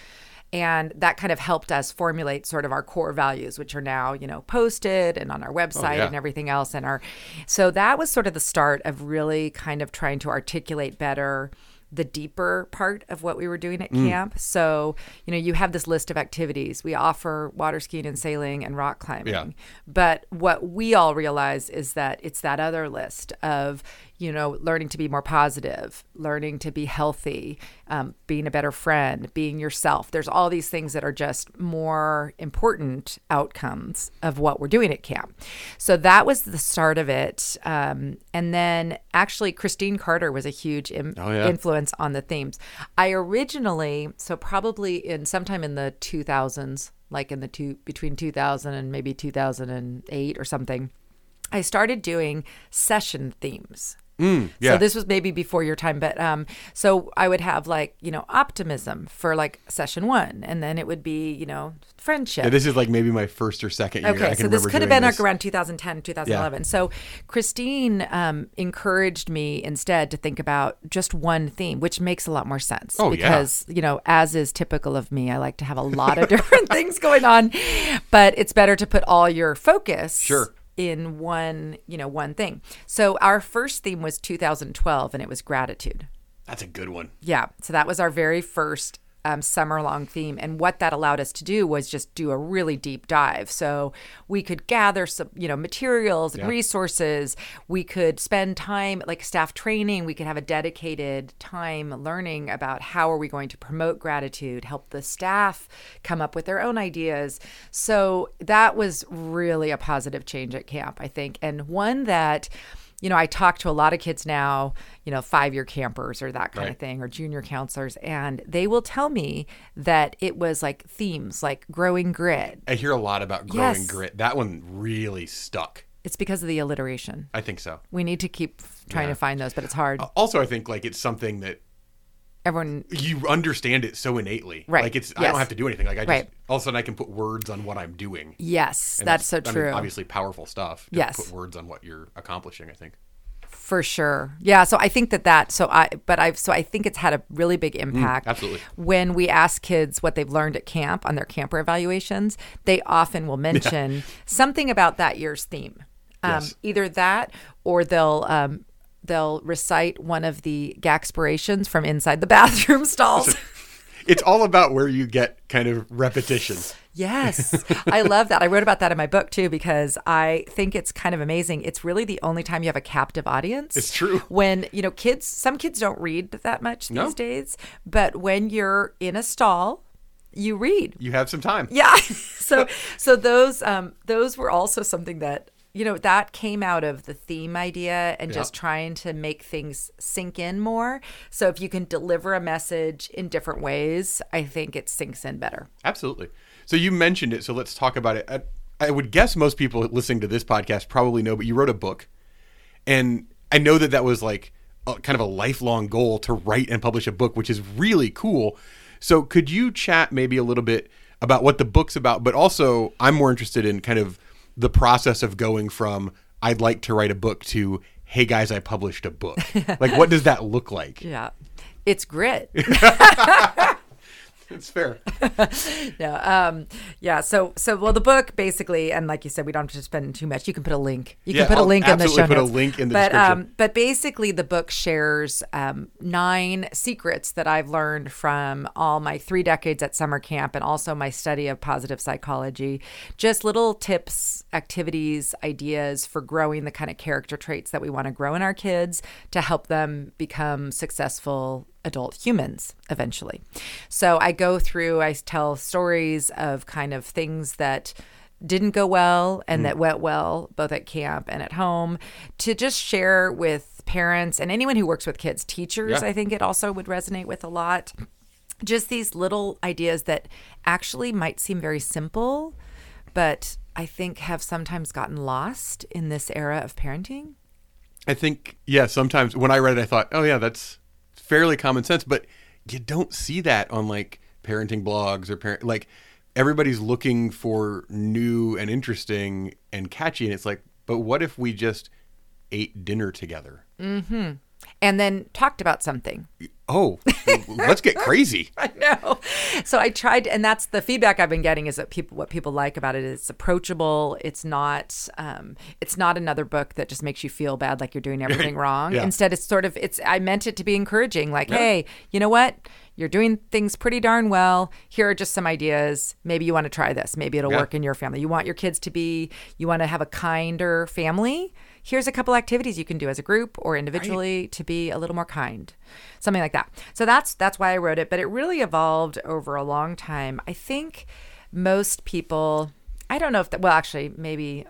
and 0.52 0.92
that 0.94 1.16
kind 1.16 1.32
of 1.32 1.38
helped 1.38 1.72
us 1.72 1.90
formulate 1.90 2.44
sort 2.44 2.64
of 2.64 2.72
our 2.72 2.82
core 2.82 3.12
values 3.12 3.58
which 3.58 3.74
are 3.74 3.80
now 3.80 4.12
you 4.12 4.26
know 4.26 4.42
posted 4.42 5.16
and 5.16 5.32
on 5.32 5.42
our 5.42 5.52
website 5.52 5.96
yeah. 5.96 6.06
and 6.06 6.14
everything 6.14 6.50
else 6.50 6.74
and 6.74 6.84
our 6.84 7.00
so 7.46 7.70
that 7.70 7.98
was 7.98 8.10
sort 8.10 8.26
of 8.26 8.34
the 8.34 8.40
start 8.40 8.82
of 8.84 9.02
really 9.02 9.50
kind 9.50 9.80
of 9.80 9.90
trying 9.90 10.18
to 10.18 10.28
articulate 10.28 10.98
better 10.98 11.50
the 11.92 12.04
deeper 12.04 12.68
part 12.72 13.04
of 13.08 13.22
what 13.22 13.36
we 13.36 13.46
were 13.46 13.58
doing 13.58 13.82
at 13.82 13.92
mm. 13.92 14.08
camp. 14.08 14.38
So 14.38 14.96
you 15.26 15.30
know 15.30 15.38
you 15.38 15.54
have 15.54 15.72
this 15.72 15.86
list 15.86 16.10
of 16.10 16.16
activities. 16.16 16.82
We 16.82 16.94
offer 16.94 17.52
water 17.54 17.80
skiing 17.80 18.06
and 18.06 18.18
sailing 18.18 18.64
and 18.64 18.76
rock 18.76 18.98
climbing. 18.98 19.34
Yeah. 19.34 19.46
but 19.86 20.26
what 20.30 20.68
we 20.68 20.94
all 20.94 21.14
realize 21.14 21.68
is 21.68 21.92
that 21.92 22.20
it's 22.22 22.40
that 22.40 22.58
other 22.58 22.88
list 22.88 23.32
of 23.42 23.82
you 24.22 24.30
know 24.30 24.56
learning 24.60 24.88
to 24.88 24.96
be 24.96 25.08
more 25.08 25.20
positive 25.20 26.04
learning 26.14 26.56
to 26.60 26.70
be 26.70 26.84
healthy 26.84 27.58
um, 27.88 28.14
being 28.28 28.46
a 28.46 28.50
better 28.50 28.70
friend 28.70 29.32
being 29.34 29.58
yourself 29.58 30.12
there's 30.12 30.28
all 30.28 30.48
these 30.48 30.68
things 30.70 30.92
that 30.92 31.02
are 31.02 31.12
just 31.12 31.58
more 31.58 32.32
important 32.38 33.18
outcomes 33.30 34.12
of 34.22 34.38
what 34.38 34.60
we're 34.60 34.68
doing 34.68 34.92
at 34.92 35.02
camp 35.02 35.34
so 35.76 35.96
that 35.96 36.24
was 36.24 36.42
the 36.42 36.56
start 36.58 36.98
of 36.98 37.08
it 37.08 37.56
um, 37.64 38.16
and 38.32 38.54
then 38.54 38.96
actually 39.12 39.50
christine 39.50 39.98
carter 39.98 40.30
was 40.30 40.46
a 40.46 40.50
huge 40.50 40.92
Im- 40.92 41.14
Oh, 41.18 41.32
yeah. 41.32 41.48
influence 41.48 41.92
on 41.98 42.12
the 42.12 42.22
themes 42.22 42.58
i 42.96 43.10
originally 43.10 44.08
so 44.16 44.36
probably 44.36 44.96
in 44.96 45.26
sometime 45.26 45.64
in 45.64 45.74
the 45.74 45.92
2000s 46.00 46.92
like 47.10 47.32
in 47.32 47.40
the 47.40 47.48
two 47.48 47.76
between 47.84 48.14
2000 48.16 48.72
and 48.72 48.92
maybe 48.92 49.12
2008 49.12 50.38
or 50.38 50.44
something 50.44 50.90
I 51.54 51.60
started 51.60 52.00
doing 52.00 52.44
session 52.70 53.34
themes. 53.42 53.98
Yeah. 54.60 54.72
So 54.72 54.78
this 54.78 54.94
was 54.94 55.06
maybe 55.06 55.30
before 55.30 55.62
your 55.62 55.76
time, 55.76 55.98
but 55.98 56.18
um, 56.20 56.46
so 56.74 57.10
I 57.16 57.28
would 57.28 57.40
have 57.40 57.66
like 57.66 57.96
you 58.00 58.10
know 58.10 58.24
optimism 58.28 59.06
for 59.06 59.34
like 59.34 59.60
session 59.68 60.06
one, 60.06 60.42
and 60.44 60.62
then 60.62 60.78
it 60.78 60.86
would 60.86 61.02
be 61.02 61.32
you 61.32 61.46
know 61.46 61.74
friendship. 61.96 62.44
Yeah, 62.44 62.50
this 62.50 62.66
is 62.66 62.76
like 62.76 62.88
maybe 62.88 63.10
my 63.10 63.26
first 63.26 63.62
or 63.62 63.70
second 63.70 64.02
year. 64.02 64.12
I 64.12 64.14
Okay, 64.14 64.34
so 64.34 64.48
this 64.48 64.66
could 64.66 64.82
have 64.82 64.88
been 64.88 65.02
this. 65.02 65.18
like 65.18 65.24
around 65.24 65.40
2010, 65.40 66.02
2011. 66.02 66.64
So 66.64 66.90
Christine 67.26 68.06
um, 68.10 68.48
encouraged 68.56 69.28
me 69.28 69.62
instead 69.62 70.10
to 70.10 70.16
think 70.16 70.38
about 70.38 70.78
just 70.88 71.14
one 71.14 71.48
theme, 71.48 71.80
which 71.80 72.00
makes 72.00 72.26
a 72.26 72.30
lot 72.30 72.46
more 72.46 72.58
sense. 72.58 72.96
Oh, 72.98 73.12
yeah. 73.12 73.16
because 73.16 73.64
you 73.68 73.82
know, 73.82 74.00
as 74.06 74.34
is 74.34 74.52
typical 74.52 74.96
of 74.96 75.10
me, 75.12 75.30
I 75.30 75.38
like 75.38 75.56
to 75.58 75.64
have 75.64 75.76
a 75.78 75.82
lot 75.82 76.18
of 76.18 76.28
different 76.34 76.68
things 76.68 76.98
going 76.98 77.24
on, 77.24 77.52
but 78.10 78.34
it's 78.36 78.52
better 78.52 78.76
to 78.76 78.86
put 78.86 79.04
all 79.04 79.28
your 79.28 79.54
focus. 79.54 80.20
Sure. 80.20 80.54
In 80.76 81.18
one, 81.18 81.76
you 81.86 81.98
know, 81.98 82.08
one 82.08 82.34
thing. 82.34 82.62
So 82.86 83.18
our 83.20 83.40
first 83.40 83.82
theme 83.82 84.00
was 84.00 84.18
2012, 84.18 85.14
and 85.14 85.22
it 85.22 85.28
was 85.28 85.42
gratitude. 85.42 86.08
That's 86.46 86.62
a 86.62 86.66
good 86.66 86.88
one. 86.88 87.10
Yeah. 87.20 87.46
So 87.60 87.72
that 87.72 87.86
was 87.86 88.00
our 88.00 88.10
very 88.10 88.40
first 88.40 88.98
um, 89.24 89.42
summer 89.42 89.80
long 89.82 90.06
theme. 90.06 90.38
And 90.40 90.58
what 90.58 90.78
that 90.80 90.92
allowed 90.92 91.20
us 91.20 91.32
to 91.34 91.44
do 91.44 91.66
was 91.66 91.88
just 91.88 92.14
do 92.14 92.30
a 92.30 92.36
really 92.36 92.76
deep 92.76 93.06
dive. 93.06 93.50
So 93.50 93.92
we 94.28 94.42
could 94.42 94.66
gather 94.66 95.06
some, 95.06 95.30
you 95.34 95.48
know, 95.48 95.56
materials 95.56 96.34
and 96.34 96.48
resources. 96.48 97.36
We 97.68 97.84
could 97.84 98.18
spend 98.18 98.56
time 98.56 99.02
like 99.06 99.22
staff 99.22 99.54
training. 99.54 100.04
We 100.04 100.14
could 100.14 100.26
have 100.26 100.36
a 100.36 100.42
dedicated 100.42 101.34
time 101.38 102.02
learning 102.02 102.50
about 102.50 102.82
how 102.82 103.10
are 103.10 103.18
we 103.18 103.28
going 103.28 103.48
to 103.50 103.58
promote 103.58 103.98
gratitude, 103.98 104.64
help 104.64 104.90
the 104.90 105.02
staff 105.02 105.68
come 106.02 106.20
up 106.20 106.34
with 106.34 106.46
their 106.46 106.60
own 106.60 106.78
ideas. 106.78 107.38
So 107.70 108.30
that 108.40 108.76
was 108.76 109.04
really 109.08 109.70
a 109.70 109.78
positive 109.78 110.24
change 110.24 110.54
at 110.54 110.66
camp, 110.66 110.98
I 111.00 111.08
think. 111.08 111.38
And 111.40 111.68
one 111.68 112.04
that, 112.04 112.48
you 113.02 113.10
know, 113.10 113.16
I 113.16 113.26
talk 113.26 113.58
to 113.58 113.68
a 113.68 113.72
lot 113.72 113.92
of 113.92 114.00
kids 114.00 114.24
now, 114.24 114.72
you 115.04 115.10
know, 115.12 115.20
five 115.20 115.52
year 115.52 115.64
campers 115.66 116.22
or 116.22 116.32
that 116.32 116.52
kind 116.52 116.70
of 116.70 116.78
thing, 116.78 117.02
or 117.02 117.08
junior 117.08 117.42
counselors, 117.42 117.96
and 117.96 118.40
they 118.46 118.66
will 118.66 118.80
tell 118.80 119.10
me 119.10 119.46
that 119.76 120.16
it 120.20 120.38
was 120.38 120.62
like 120.62 120.88
themes 120.88 121.42
like 121.42 121.66
growing 121.70 122.12
grit. 122.12 122.62
I 122.66 122.76
hear 122.76 122.92
a 122.92 122.96
lot 122.96 123.20
about 123.20 123.48
growing 123.48 123.74
Yes. 123.74 123.86
grit. 123.86 124.16
That 124.18 124.36
one 124.36 124.62
really 124.64 125.26
stuck. 125.26 125.84
It's 126.04 126.16
because 126.16 126.42
of 126.42 126.48
the 126.48 126.58
alliteration. 126.58 127.28
I 127.34 127.40
think 127.40 127.60
so. 127.60 127.80
We 127.90 128.02
need 128.04 128.20
to 128.20 128.28
keep 128.28 128.62
trying 128.88 129.04
Yeah. 129.08 129.14
to 129.14 129.14
find 129.16 129.38
those, 129.40 129.52
but 129.52 129.64
it's 129.64 129.74
hard. 129.74 130.00
Uh, 130.00 130.08
also, 130.16 130.40
I 130.40 130.46
think 130.46 130.68
like 130.68 130.84
it's 130.84 130.98
something 130.98 131.40
that 131.40 131.60
Everyone, 132.44 132.84
you 132.90 133.26
understand 133.28 133.84
it 133.84 133.96
so 133.96 134.18
innately. 134.18 134.64
Right. 134.66 134.82
Like 134.82 134.96
it's 134.96 135.10
yes. 135.10 135.18
I 135.18 135.30
don't 135.30 135.38
have 135.38 135.48
to 135.50 135.54
do 135.54 135.68
anything. 135.68 135.86
Like 135.86 135.98
I 135.98 136.00
just 136.00 136.08
Right. 136.08 136.28
all 136.48 136.56
of 136.56 136.62
a 136.62 136.64
sudden 136.64 136.76
I 136.76 136.82
can 136.82 136.94
put 136.94 137.08
words 137.08 137.48
on 137.48 137.64
what 137.64 137.78
I'm 137.78 137.92
doing. 137.92 138.34
yes, 138.38 138.98
And 138.98 139.06
that's 139.06 139.26
so 139.26 139.36
I 139.36 139.40
mean, 139.40 139.52
true. 139.54 139.70
obviously 139.70 140.02
powerful 140.04 140.44
stuff. 140.46 140.88
To 140.92 140.96
Yes. 140.98 141.16
Put 141.16 141.30
words 141.32 141.56
on 141.56 141.68
what 141.68 141.84
you're 141.84 142.08
accomplishing, 142.16 142.68
I 142.68 142.72
think. 142.72 142.94
For 143.48 143.82
sure. 143.82 144.34
Yeah. 144.40 144.64
So 144.64 144.76
I 144.80 144.88
think 144.88 145.10
that 145.10 145.22
that, 145.24 145.52
so 145.52 145.68
I, 145.70 145.88
but 146.06 146.18
I've, 146.18 146.36
so 146.36 146.52
I 146.52 146.62
think 146.62 146.84
it's 146.84 146.98
had 146.98 147.12
a 147.14 147.22
really 147.30 147.56
big 147.56 147.76
impact. 147.76 148.26
Mm, 148.26 148.30
absolutely. 148.30 148.60
When 148.76 149.14
we 149.14 149.28
ask 149.28 149.62
kids 149.62 150.02
what 150.02 150.14
they've 150.16 150.28
learned 150.28 150.56
at 150.56 150.66
camp 150.66 151.06
on 151.06 151.14
their 151.14 151.24
camper 151.24 151.60
evaluations, 151.60 152.36
they 152.64 152.80
often 152.82 153.26
will 153.28 153.36
mention 153.50 154.02
something 154.26 154.68
about 154.68 154.96
that 154.96 155.18
year's 155.18 155.44
theme. 155.44 155.84
Um, 156.24 156.30
Yes. 156.42 156.54
Either 156.62 156.88
that 156.88 157.30
or 157.62 157.84
they'll, 157.84 158.24
um, 158.28 158.64
they'll 159.04 159.40
recite 159.42 160.02
one 160.02 160.24
of 160.24 160.42
the 160.42 160.76
gaxpirations 160.80 161.68
from 161.68 161.84
inside 161.84 162.20
the 162.20 162.26
bathroom 162.38 162.84
stalls. 162.84 163.34
It's 164.06 164.22
all 164.22 164.42
about 164.42 164.72
where 164.72 164.88
you 164.88 165.06
get 165.06 165.38
kind 165.48 165.68
of 165.68 165.86
repetition. 165.90 166.56
Yes, 166.94 167.64
I 167.86 168.02
love 168.02 168.28
that. 168.28 168.42
I 168.42 168.46
wrote 168.46 168.62
about 168.62 168.80
that 168.80 168.92
in 168.92 168.98
my 168.98 169.06
book 169.06 169.30
too 169.30 169.48
because 169.48 169.96
I 170.06 170.44
think 170.48 170.74
it's 170.74 170.92
kind 170.92 171.14
of 171.14 171.20
amazing. 171.20 171.62
It's 171.62 171.84
really 171.84 172.04
the 172.04 172.20
only 172.22 172.42
time 172.42 172.62
you 172.62 172.68
have 172.68 172.76
a 172.76 172.82
captive 172.82 173.26
audience. 173.26 173.76
It's 173.76 173.92
true. 173.92 174.18
When, 174.28 174.66
you 174.72 174.82
know, 174.82 174.90
kids, 174.90 175.26
some 175.26 175.56
kids 175.56 175.80
don't 175.80 175.98
read 176.00 176.32
that 176.32 176.62
much 176.62 176.88
these 176.88 177.14
days, 177.14 177.56
but 177.86 178.16
when 178.16 178.50
you're 178.50 178.94
in 179.00 179.16
a 179.16 179.22
stall, 179.22 179.84
you 180.34 180.56
read. 180.56 180.96
You 180.98 181.12
have 181.12 181.30
some 181.30 181.40
time. 181.40 181.68
Yeah. 181.70 181.94
so 181.96 182.66
so 182.96 183.16
those 183.16 183.62
um 183.62 183.94
those 184.06 184.36
were 184.36 184.50
also 184.50 184.82
something 184.82 185.20
that 185.20 185.50
you 185.74 185.84
know 185.84 185.96
that 185.96 186.32
came 186.32 186.62
out 186.62 186.84
of 186.84 187.04
the 187.04 187.14
theme 187.14 187.56
idea 187.56 188.16
and 188.18 188.32
just 188.32 188.52
trying 188.52 188.94
to 188.94 189.12
make 189.12 189.42
things 189.42 189.90
sink 189.98 190.38
in 190.38 190.60
more. 190.60 191.00
So 191.30 191.48
if 191.48 191.60
you 191.60 191.68
can 191.68 191.84
deliver 191.84 192.34
a 192.34 192.40
message 192.40 193.08
in 193.10 193.28
different 193.28 193.62
ways, 193.62 194.20
I 194.32 194.44
think 194.44 194.76
it 194.76 194.88
sinks 194.88 195.24
in 195.24 195.38
better. 195.38 195.68
Absolutely. 195.84 196.28
So 196.66 196.76
you 196.76 196.92
mentioned 196.92 197.32
it, 197.32 197.42
so 197.42 197.54
let's 197.54 197.74
talk 197.74 197.96
about 197.96 198.16
it. 198.16 198.28
I, 198.28 198.42
I 198.80 198.90
would 198.90 199.10
guess 199.10 199.34
most 199.34 199.56
people 199.56 199.80
listening 199.82 200.20
to 200.20 200.26
this 200.26 200.44
podcast 200.44 200.88
probably 200.88 201.22
know, 201.22 201.36
but 201.36 201.46
you 201.46 201.54
wrote 201.54 201.70
a 201.70 201.74
book, 201.74 202.08
and 202.86 203.26
I 203.50 203.58
know 203.58 203.78
that 203.78 203.90
that 203.92 204.04
was 204.04 204.22
like 204.22 204.52
a, 204.86 204.94
kind 204.94 205.14
of 205.14 205.20
a 205.20 205.30
lifelong 205.30 205.88
goal 205.88 206.18
to 206.20 206.32
write 206.32 206.68
and 206.68 206.82
publish 206.82 207.06
a 207.06 207.12
book, 207.12 207.36
which 207.36 207.48
is 207.48 207.60
really 207.60 208.10
cool. 208.10 208.58
So 209.00 209.22
could 209.22 209.50
you 209.50 209.70
chat 209.70 210.12
maybe 210.12 210.36
a 210.36 210.42
little 210.42 210.64
bit 210.64 210.90
about 211.20 211.42
what 211.42 211.58
the 211.58 211.64
book's 211.64 211.96
about, 211.96 212.24
but 212.24 212.34
also 212.34 212.92
I'm 213.00 213.14
more 213.14 213.30
interested 213.30 213.64
in 213.64 213.80
kind 213.80 213.98
of 213.98 214.18
the 214.56 214.70
process 214.70 215.22
of 215.22 215.36
going 215.36 215.68
from 215.68 216.12
I'd 216.42 216.60
like 216.60 216.82
to 216.82 216.94
write 216.94 217.10
a 217.10 217.14
book 217.14 217.44
to 217.46 217.80
hey 218.04 218.26
guys, 218.26 218.52
I 218.52 218.60
published 218.60 219.06
a 219.06 219.10
book. 219.10 219.38
like 219.80 219.96
what 219.96 220.10
does 220.10 220.24
that 220.24 220.44
look 220.44 220.70
like? 220.70 221.02
Yeah. 221.02 221.30
It's 221.86 222.04
grit. 222.04 222.50
It's 224.52 224.70
fair. 224.70 225.00
no, 226.00 226.20
um, 226.22 226.66
yeah. 227.00 227.20
So, 227.20 227.52
so 227.56 227.76
well, 227.76 227.92
the 227.92 228.00
book 228.00 228.36
basically, 228.36 228.92
and 228.92 229.06
like 229.06 229.24
you 229.24 229.30
said, 229.30 229.46
we 229.46 229.52
don't 229.52 229.62
have 229.70 229.72
to 229.72 229.82
spend 229.82 230.14
too 230.14 230.26
much. 230.26 230.46
You 230.46 230.54
can 230.54 230.62
put 230.62 230.72
a 230.72 230.78
link. 230.78 231.18
You 231.24 231.34
Yeah, 231.34 231.46
can 231.46 231.48
put 231.48 231.58
a 231.58 231.60
I'll 231.62 231.66
link 231.66 231.88
in 231.88 231.98
the 231.98 232.04
show 232.08 232.22
absolutely 232.22 232.34
put 232.34 232.42
a 232.42 232.54
link 232.54 232.78
in 232.78 232.88
the 232.88 232.92
but, 232.92 233.12
description. 233.12 233.32
Um, 233.32 233.48
but 233.56 233.74
basically, 233.74 234.32
the 234.32 234.44
book 234.44 234.70
shares 234.70 235.42
um, 235.52 235.88
nine 236.00 236.68
secrets 236.72 237.32
that 237.32 237.46
I've 237.46 237.68
learned 237.68 238.12
from 238.12 238.68
all 238.76 239.00
my 239.00 239.18
three 239.18 239.42
decades 239.42 239.82
at 239.82 239.94
summer 239.94 240.18
camp, 240.18 240.54
and 240.54 240.62
also 240.62 240.94
my 240.94 241.10
study 241.10 241.48
of 241.48 241.60
positive 241.60 242.00
psychology. 242.00 242.80
Just 243.16 243.44
little 243.44 243.74
tips, 243.74 244.44
activities, 244.52 245.34
ideas 245.42 246.06
for 246.06 246.20
growing 246.20 246.64
the 246.64 246.70
kind 246.70 246.90
of 246.90 246.96
character 246.96 247.36
traits 247.36 247.70
that 247.70 247.80
we 247.80 247.90
want 247.90 248.06
to 248.06 248.12
grow 248.12 248.34
in 248.34 248.42
our 248.42 248.54
kids 248.54 249.02
to 249.30 249.40
help 249.40 249.66
them 249.68 250.12
become 250.18 250.70
successful 250.70 251.66
adult 251.84 252.16
humans 252.16 252.74
eventually. 252.90 253.42
So 253.88 254.18
I 254.20 254.32
go 254.32 254.58
through, 254.58 255.02
I 255.02 255.12
tell 255.12 255.56
stories 255.56 256.30
of 256.30 256.66
kind 256.66 256.94
of 256.94 257.04
things 257.04 257.56
that 257.56 257.94
didn't 258.44 258.70
go 258.70 258.86
well 258.86 259.42
and 259.46 259.60
mm. 259.60 259.64
that 259.64 259.78
went 259.78 260.00
well 260.00 260.50
both 260.56 260.72
at 260.72 260.86
camp 260.86 261.28
and 261.28 261.42
at 261.42 261.52
home 261.52 261.98
to 262.38 262.54
just 262.54 262.80
share 262.80 263.30
with 263.32 263.82
parents 263.86 264.40
and 264.40 264.50
anyone 264.50 264.76
who 264.76 264.86
works 264.86 265.06
with 265.06 265.18
kids, 265.18 265.44
teachers, 265.44 266.02
Yeah. 266.02 266.08
I 266.08 266.12
think 266.12 266.32
it 266.32 266.42
also 266.42 266.72
would 266.72 266.86
resonate 266.86 267.26
with 267.26 267.44
a 267.44 267.48
lot. 267.48 267.92
Just 268.64 268.88
these 268.88 269.14
little 269.14 269.58
ideas 269.62 270.04
that 270.04 270.28
actually 270.64 271.12
might 271.12 271.40
seem 271.40 271.60
very 271.60 271.80
simple, 271.80 272.54
but 273.14 273.56
I 273.74 273.86
think 273.86 274.18
have 274.18 274.42
sometimes 274.42 274.92
gotten 274.92 275.16
lost 275.16 275.84
in 275.90 276.08
this 276.08 276.30
era 276.34 276.58
of 276.58 276.76
parenting. 276.76 277.34
I 278.06 278.14
think 278.14 278.58
yeah. 278.66 278.86
Sometimes 278.86 279.36
when 279.36 279.50
I 279.50 279.58
read 279.58 279.78
it, 279.78 279.82
I 279.82 279.86
thought, 279.86 280.08
oh 280.12 280.22
yeah, 280.22 280.38
that's 280.38 280.78
fairly 281.16 281.56
common 281.56 281.84
sense, 281.84 282.04
but 282.04 282.26
you 282.70 282.78
don't 282.78 283.12
see 283.12 283.40
that 283.40 283.70
on 283.70 283.88
like 283.88 284.20
parenting 284.42 284.84
blogs 284.84 285.30
or 285.30 285.36
parent 285.36 285.62
like 285.62 285.86
everybody's 286.34 286.80
looking 286.80 287.30
for 287.30 287.84
new 287.88 288.56
and 288.56 288.70
interesting 288.70 289.54
and 289.72 289.90
catchy, 289.90 290.24
and 290.24 290.34
it's 290.34 290.46
like, 290.46 290.62
but 290.86 290.98
what 290.98 291.22
if 291.22 291.38
we 291.38 291.52
just 291.52 291.90
ate 292.50 292.84
dinner 292.84 293.10
together? 293.12 293.64
Mm-hmm. 293.80 294.32
And 294.80 295.00
then 295.00 295.26
talked 295.32 295.60
about 295.60 295.82
something. 295.82 296.28
Oh, 296.74 296.98
let's 297.48 297.80
get 297.80 297.96
crazy. 297.96 298.50
I 298.56 298.70
know. 298.78 299.18
So 299.64 299.78
I 299.78 299.90
tried, 299.90 300.26
and 300.26 300.44
that's 300.44 300.66
the 300.66 300.80
feedback 300.80 301.20
I've 301.20 301.28
been 301.28 301.42
getting 301.42 301.66
is 301.66 301.76
that 301.76 301.90
people, 301.90 302.16
what 302.16 302.30
people 302.30 302.50
like 302.50 302.76
about 302.76 302.94
it 302.94 303.04
is 303.04 303.20
it's 303.20 303.30
approachable. 303.30 304.16
It's 304.22 304.44
not, 304.44 305.08
um, 305.18 305.56
it's 305.80 305.96
not 305.98 306.16
another 306.16 306.44
book 306.44 306.74
that 306.74 306.88
just 306.88 307.02
makes 307.02 307.22
you 307.22 307.30
feel 307.30 307.56
bad 307.56 307.80
like 307.80 307.94
you're 307.94 308.00
doing 308.00 308.22
everything 308.22 308.56
wrong. 308.62 308.94
Yeah. 308.94 309.02
Instead, 309.04 309.32
it's 309.32 309.44
sort 309.44 309.64
of, 309.64 309.76
it's. 309.76 310.00
I 310.06 310.18
meant 310.18 310.46
it 310.46 310.56
to 310.56 310.64
be 310.64 310.74
encouraging. 310.74 311.30
Like, 311.30 311.50
hey, 311.50 311.84
you 312.10 312.18
know 312.18 312.30
what? 312.30 312.56
You're 312.94 313.08
doing 313.08 313.38
things 313.50 313.74
pretty 313.76 314.00
darn 314.00 314.28
well. 314.28 314.72
Here 314.88 315.08
are 315.08 315.14
just 315.14 315.32
some 315.32 315.46
ideas. 315.46 316.14
Maybe 316.24 316.44
you 316.44 316.52
want 316.52 316.64
to 316.64 316.70
try 316.70 316.92
this. 316.92 317.16
Maybe 317.16 317.38
it'll 317.38 317.50
Yeah. 317.52 317.58
work 317.60 317.74
in 317.74 317.82
your 317.82 317.94
family. 317.94 318.20
You 318.20 318.28
want 318.28 318.46
your 318.46 318.54
kids 318.54 318.78
to 318.80 318.90
be, 318.90 319.30
you 319.56 319.66
want 319.66 319.80
to 319.80 319.86
have 319.86 320.00
a 320.00 320.06
kinder 320.06 320.86
family. 320.86 321.54
Here's 321.82 322.06
a 322.06 322.12
couple 322.12 322.34
activities 322.34 322.78
you 322.78 322.84
can 322.84 322.98
do 322.98 323.08
as 323.08 323.18
a 323.18 323.22
group 323.22 323.56
or 323.58 323.76
individually 323.76 324.46
to 324.48 324.62
be 324.62 324.90
a 324.90 324.98
little 324.98 325.16
more 325.16 325.24
kind. 325.24 325.72
Something 326.20 326.42
like 326.42 326.52
that. 326.52 326.70
So 326.94 327.04
that's 327.06 327.34
that's 327.34 327.58
why 327.58 327.72
I 327.72 327.78
wrote 327.78 327.98
it, 327.98 328.08
but 328.10 328.20
it 328.20 328.26
really 328.26 328.60
evolved 328.60 329.18
over 329.24 329.56
a 329.56 329.64
long 329.64 329.96
time. 329.96 330.40
I 330.46 330.52
think 330.52 331.06
most 331.50 332.04
people 332.04 332.72
I 333.10 333.18
don't 333.18 333.32
know 333.32 333.40
if 333.40 333.50
that 333.50 333.60
well 333.60 333.72
actually 333.72 334.12
maybe 334.16 334.64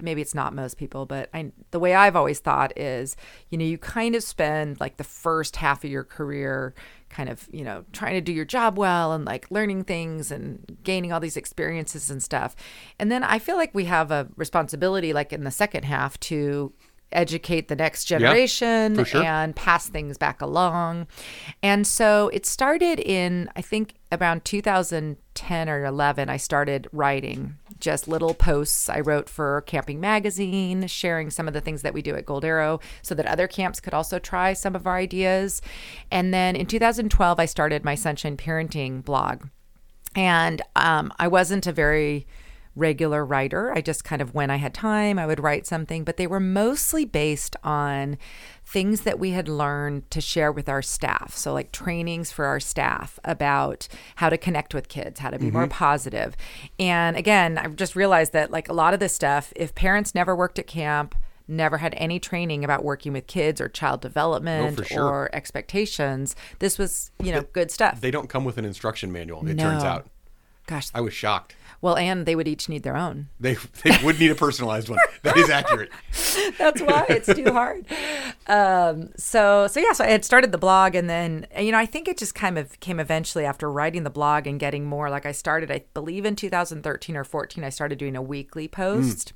maybe 0.00 0.20
it's 0.20 0.34
not 0.34 0.54
most 0.54 0.76
people, 0.76 1.06
but 1.06 1.30
I, 1.32 1.52
the 1.70 1.78
way 1.78 1.94
I've 1.94 2.16
always 2.16 2.40
thought 2.40 2.76
is, 2.78 3.16
you 3.48 3.58
know, 3.58 3.64
you 3.64 3.78
kind 3.78 4.14
of 4.14 4.22
spend 4.22 4.80
like 4.80 4.96
the 4.96 5.04
first 5.04 5.56
half 5.56 5.84
of 5.84 5.90
your 5.90 6.04
career 6.04 6.74
kind 7.08 7.28
of, 7.28 7.48
you 7.52 7.64
know, 7.64 7.84
trying 7.92 8.14
to 8.14 8.20
do 8.20 8.32
your 8.32 8.44
job 8.44 8.78
well 8.78 9.12
and 9.12 9.24
like 9.24 9.50
learning 9.50 9.84
things 9.84 10.30
and 10.30 10.78
gaining 10.82 11.12
all 11.12 11.20
these 11.20 11.36
experiences 11.36 12.10
and 12.10 12.22
stuff. 12.22 12.54
And 12.98 13.10
then 13.10 13.22
I 13.22 13.38
feel 13.38 13.56
like 13.56 13.74
we 13.74 13.84
have 13.86 14.10
a 14.10 14.28
responsibility, 14.36 15.12
like 15.12 15.32
in 15.32 15.44
the 15.44 15.50
second 15.50 15.84
half, 15.84 16.18
to 16.20 16.72
educate 17.12 17.68
the 17.68 17.76
next 17.76 18.04
generation 18.04 18.94
for 18.96 19.04
sure. 19.04 19.22
and 19.22 19.54
pass 19.54 19.88
things 19.88 20.18
back 20.18 20.40
along. 20.40 21.06
And 21.62 21.86
so 21.86 22.28
it 22.32 22.46
started 22.46 22.98
in, 23.00 23.50
I 23.56 23.62
think, 23.62 23.94
around 24.10 24.44
2010 24.44 25.68
or 25.68 25.84
11, 25.84 26.28
I 26.28 26.36
started 26.36 26.88
writing 26.92 27.56
just 27.82 28.06
little 28.06 28.32
posts 28.32 28.88
I 28.88 29.00
wrote 29.00 29.28
for 29.28 29.62
Camping 29.62 30.00
Magazine, 30.00 30.86
sharing 30.86 31.30
some 31.30 31.48
of 31.48 31.54
the 31.54 31.60
things 31.60 31.82
that 31.82 31.92
we 31.92 32.00
do 32.00 32.14
at 32.14 32.24
Gold 32.24 32.44
Arrow 32.44 32.78
so 33.02 33.14
that 33.14 33.26
other 33.26 33.48
camps 33.48 33.80
could 33.80 33.92
also 33.92 34.18
try 34.18 34.52
some 34.52 34.76
of 34.76 34.86
our 34.86 34.96
ideas. 34.96 35.60
And 36.10 36.32
then 36.32 36.54
in 36.54 36.66
2012, 36.66 37.40
I 37.40 37.44
started 37.44 37.84
my 37.84 37.96
Sunshine 37.96 38.36
Parenting 38.36 39.04
blog. 39.04 39.48
And 40.14 40.62
um, 40.76 41.12
I 41.18 41.26
wasn't 41.26 41.66
a 41.66 41.72
very 41.72 42.26
regular 42.74 43.24
writer. 43.24 43.72
I 43.72 43.80
just 43.80 44.04
kind 44.04 44.22
of, 44.22 44.34
when 44.34 44.50
I 44.50 44.56
had 44.56 44.72
time, 44.72 45.18
I 45.18 45.26
would 45.26 45.40
write 45.40 45.66
something, 45.66 46.04
but 46.04 46.16
they 46.16 46.26
were 46.26 46.40
mostly 46.40 47.04
based 47.04 47.56
on 47.62 48.16
things 48.64 49.02
that 49.02 49.18
we 49.18 49.30
had 49.30 49.48
learned 49.48 50.10
to 50.10 50.20
share 50.20 50.50
with 50.50 50.68
our 50.68 50.82
staff. 50.82 51.34
So, 51.34 51.52
like 51.52 51.72
trainings 51.72 52.32
for 52.32 52.46
our 52.46 52.60
staff 52.60 53.18
about 53.24 53.88
how 54.16 54.30
to 54.30 54.38
connect 54.38 54.74
with 54.74 54.88
kids, 54.88 55.20
how 55.20 55.30
to 55.30 55.38
be 55.38 55.50
more 55.50 55.64
mm-hmm. 55.64 55.72
positive. 55.72 56.36
And 56.78 57.16
again, 57.16 57.58
I've 57.58 57.76
just 57.76 57.94
realized 57.94 58.32
that, 58.32 58.50
like, 58.50 58.68
a 58.68 58.72
lot 58.72 58.94
of 58.94 59.00
this 59.00 59.14
stuff, 59.14 59.52
if 59.56 59.74
parents 59.74 60.14
never 60.14 60.34
worked 60.34 60.58
at 60.58 60.66
camp, 60.66 61.14
never 61.48 61.78
had 61.78 61.92
any 61.98 62.18
training 62.18 62.64
about 62.64 62.84
working 62.84 63.12
with 63.12 63.26
kids 63.26 63.60
or 63.60 63.68
child 63.68 64.00
oh, 64.00 64.08
development 64.08 64.78
for 64.78 64.84
sure. 64.84 65.04
or 65.04 65.34
expectations, 65.34 66.34
this 66.60 66.78
was, 66.78 67.10
you 67.22 67.32
know, 67.32 67.42
good 67.52 67.70
stuff. 67.70 68.00
They 68.00 68.10
don't 68.10 68.28
come 68.28 68.44
with 68.44 68.56
an 68.58 68.64
instruction 68.64 69.12
manual. 69.12 69.46
It 69.46 69.58
turns 69.58 69.84
out. 69.84 70.06
Gosh, 70.66 70.88
I 70.94 71.00
was 71.00 71.12
shocked. 71.12 71.54
well, 71.80 71.96
and 71.96 72.24
they 72.26 72.36
would 72.36 72.46
each 72.48 72.68
need 72.68 72.82
their 72.84 72.96
own. 72.96 73.28
They 73.40 73.56
they 73.82 73.98
would 74.04 74.20
need 74.20 74.30
a 74.30 74.34
personalized 74.36 74.88
one. 74.88 74.98
That 75.22 75.36
is 75.36 75.50
accurate. 75.50 75.90
That's 76.58 76.80
why 76.80 77.04
it's 77.08 77.32
too 77.34 77.52
hard. 77.52 77.86
Um, 78.46 79.10
so 79.16 79.66
so 79.66 79.80
yeah, 79.80 79.92
so 79.92 80.04
I 80.04 80.08
had 80.08 80.24
started 80.24 80.52
the 80.52 80.58
blog, 80.58 80.94
and 80.94 81.10
then 81.10 81.46
you 81.58 81.72
know 81.72 81.78
I 81.78 81.86
think 81.86 82.06
it 82.08 82.16
just 82.18 82.34
kind 82.34 82.56
of 82.58 82.78
came 82.80 83.00
eventually 83.00 83.44
after 83.44 83.70
writing 83.70 84.04
the 84.04 84.10
blog 84.10 84.46
and 84.46 84.60
getting 84.60 84.84
more. 84.84 85.10
Like 85.10 85.26
I 85.26 85.32
started, 85.32 85.70
I 85.70 85.84
believe 85.94 86.24
in 86.24 86.36
2013 86.36 87.16
or 87.16 87.24
14, 87.24 87.64
I 87.64 87.68
started 87.70 87.98
doing 87.98 88.14
a 88.16 88.22
weekly 88.22 88.68
post. 88.68 89.32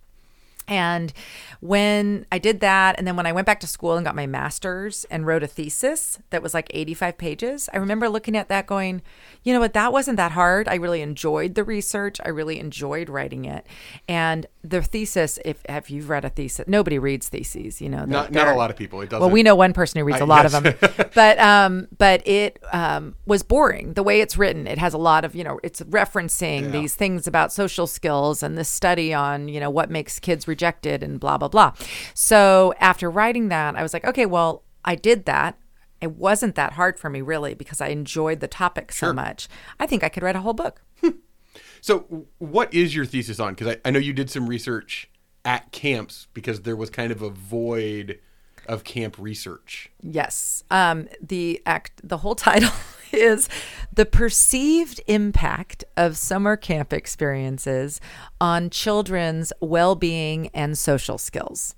And 0.69 1.13
when 1.61 2.27
I 2.33 2.39
did 2.39 2.61
that, 2.61 2.97
and 2.99 3.07
then 3.07 3.17
when 3.17 3.27
I 3.27 3.33
went 3.33 3.47
back 3.47 3.61
to 3.61 3.67
school 3.67 3.97
and 3.97 4.05
got 4.05 4.15
my 4.15 4.27
master's 4.27 5.05
and 5.11 5.27
wrote 5.27 5.43
a 5.43 5.47
thesis 5.47 6.19
that 6.31 6.43
was 6.43 6.55
like 6.55 6.71
85 6.71 7.19
pages, 7.19 7.69
I 7.73 7.77
remember 7.77 8.09
looking 8.09 8.37
at 8.37 8.49
that 8.49 8.67
going, 8.67 9.03
you 9.43 9.53
know 9.53 9.61
what, 9.61 9.75
that 9.75 9.93
wasn't 9.93 10.17
that 10.17 10.33
hard. 10.33 10.69
I 10.69 10.75
really 10.75 11.03
enjoyed 11.03 11.55
the 11.55 11.65
research. 11.65 12.21
I 12.25 12.31
really 12.31 12.59
enjoyed 12.59 13.09
writing 13.09 13.45
it. 13.45 13.67
And 14.09 14.47
the 14.69 14.83
thesis, 14.83 15.39
if, 15.45 15.63
if 15.69 15.91
you've 15.91 16.09
read 16.09 16.25
a 16.25 16.29
thesis, 16.29 16.67
nobody 16.67 16.99
reads 16.99 17.29
theses, 17.29 17.81
you 17.81 17.89
know. 17.89 17.99
they're- 17.99 18.07
Not 18.07 18.33
not 18.33 18.49
a 18.49 18.55
lot 18.55 18.71
of 18.71 18.77
people. 18.77 19.01
It 19.01 19.11
doesn't. 19.11 19.21
well, 19.21 19.31
we 19.31 19.43
know 19.43 19.55
one 19.55 19.73
person 19.73 19.99
who 19.99 20.05
reads 20.05 20.21
I- 20.21 20.25
a 20.25 20.27
lot 20.27 20.45
yes. 20.45 20.55
of 20.55 20.63
them, 20.63 21.09
but 21.15 21.39
um, 21.39 21.89
but 21.97 22.27
it 22.27 22.59
um, 22.73 23.15
was 23.27 23.43
boring 23.43 23.95
the 23.95 24.03
way 24.03 24.21
it's 24.21 24.37
written. 24.37 24.67
It 24.67 24.79
has 24.79 24.95
a 24.95 24.99
lot 24.99 25.25
of 25.25 25.35
you 25.35 25.45
know, 25.45 25.61
it's 25.63 25.81
referencing 25.83 26.73
these 26.73 26.95
things 26.95 27.27
about 27.27 27.53
social 27.53 27.87
skills 27.87 28.43
and 28.43 28.57
this 28.59 28.69
study 28.69 29.13
on 29.15 29.49
you 29.49 29.61
know 29.61 29.71
what 29.71 29.91
makes 29.91 30.19
kids 30.19 30.49
rejected 30.49 31.03
and 31.03 31.21
blah 31.21 31.39
blah 31.39 31.49
blah. 31.49 31.73
So 32.15 32.75
after 32.81 33.11
writing 33.11 33.49
that, 33.49 33.77
I 33.77 33.83
was 33.83 33.93
like, 33.93 34.05
okay, 34.07 34.27
well, 34.27 34.63
I 34.85 34.95
did 34.95 35.27
that. 35.27 35.59
It 36.01 36.13
wasn't 36.13 36.57
that 36.57 36.75
hard 36.75 36.99
for 36.99 37.09
me 37.09 37.23
really 37.23 37.55
because 37.55 37.81
I 37.81 37.89
enjoyed 37.89 38.41
the 38.41 38.49
topic 38.49 38.93
so 38.93 39.13
much. 39.13 39.49
I 39.81 39.87
think 39.87 40.05
I 40.05 40.09
could 40.11 40.23
write 40.23 40.37
a 40.37 40.41
whole 40.41 40.53
book. 40.53 40.83
So, 41.81 42.27
what 42.39 42.73
is 42.73 42.95
your 42.95 43.05
thesis 43.05 43.41
on? 43.41 43.55
Because 43.55 43.77
I, 43.77 43.89
I 43.89 43.91
know 43.91 43.99
you 43.99 44.13
did 44.13 44.31
some 44.31 44.49
research 44.49 45.11
at 45.45 45.71
camps 45.73 46.27
because 46.35 46.63
there 46.63 46.77
was 46.77 46.91
kind 46.91 47.13
of 47.13 47.23
a 47.23 47.31
void 47.31 48.19
of 48.67 48.85
camp 48.85 49.17
research. 49.19 49.91
Yes. 50.03 50.65
Um, 50.71 51.09
the 51.23 51.63
act, 51.65 52.01
the 52.03 52.19
whole 52.19 52.35
title 52.35 52.73
is 53.13 53.49
the 53.93 54.05
perceived 54.05 55.01
impact 55.07 55.85
of 55.97 56.17
summer 56.17 56.57
camp 56.57 56.93
experiences 56.93 58.01
on 58.41 58.71
children's 58.71 59.53
well-being 59.61 60.49
and 60.49 60.77
social 60.77 61.19
skills. 61.19 61.75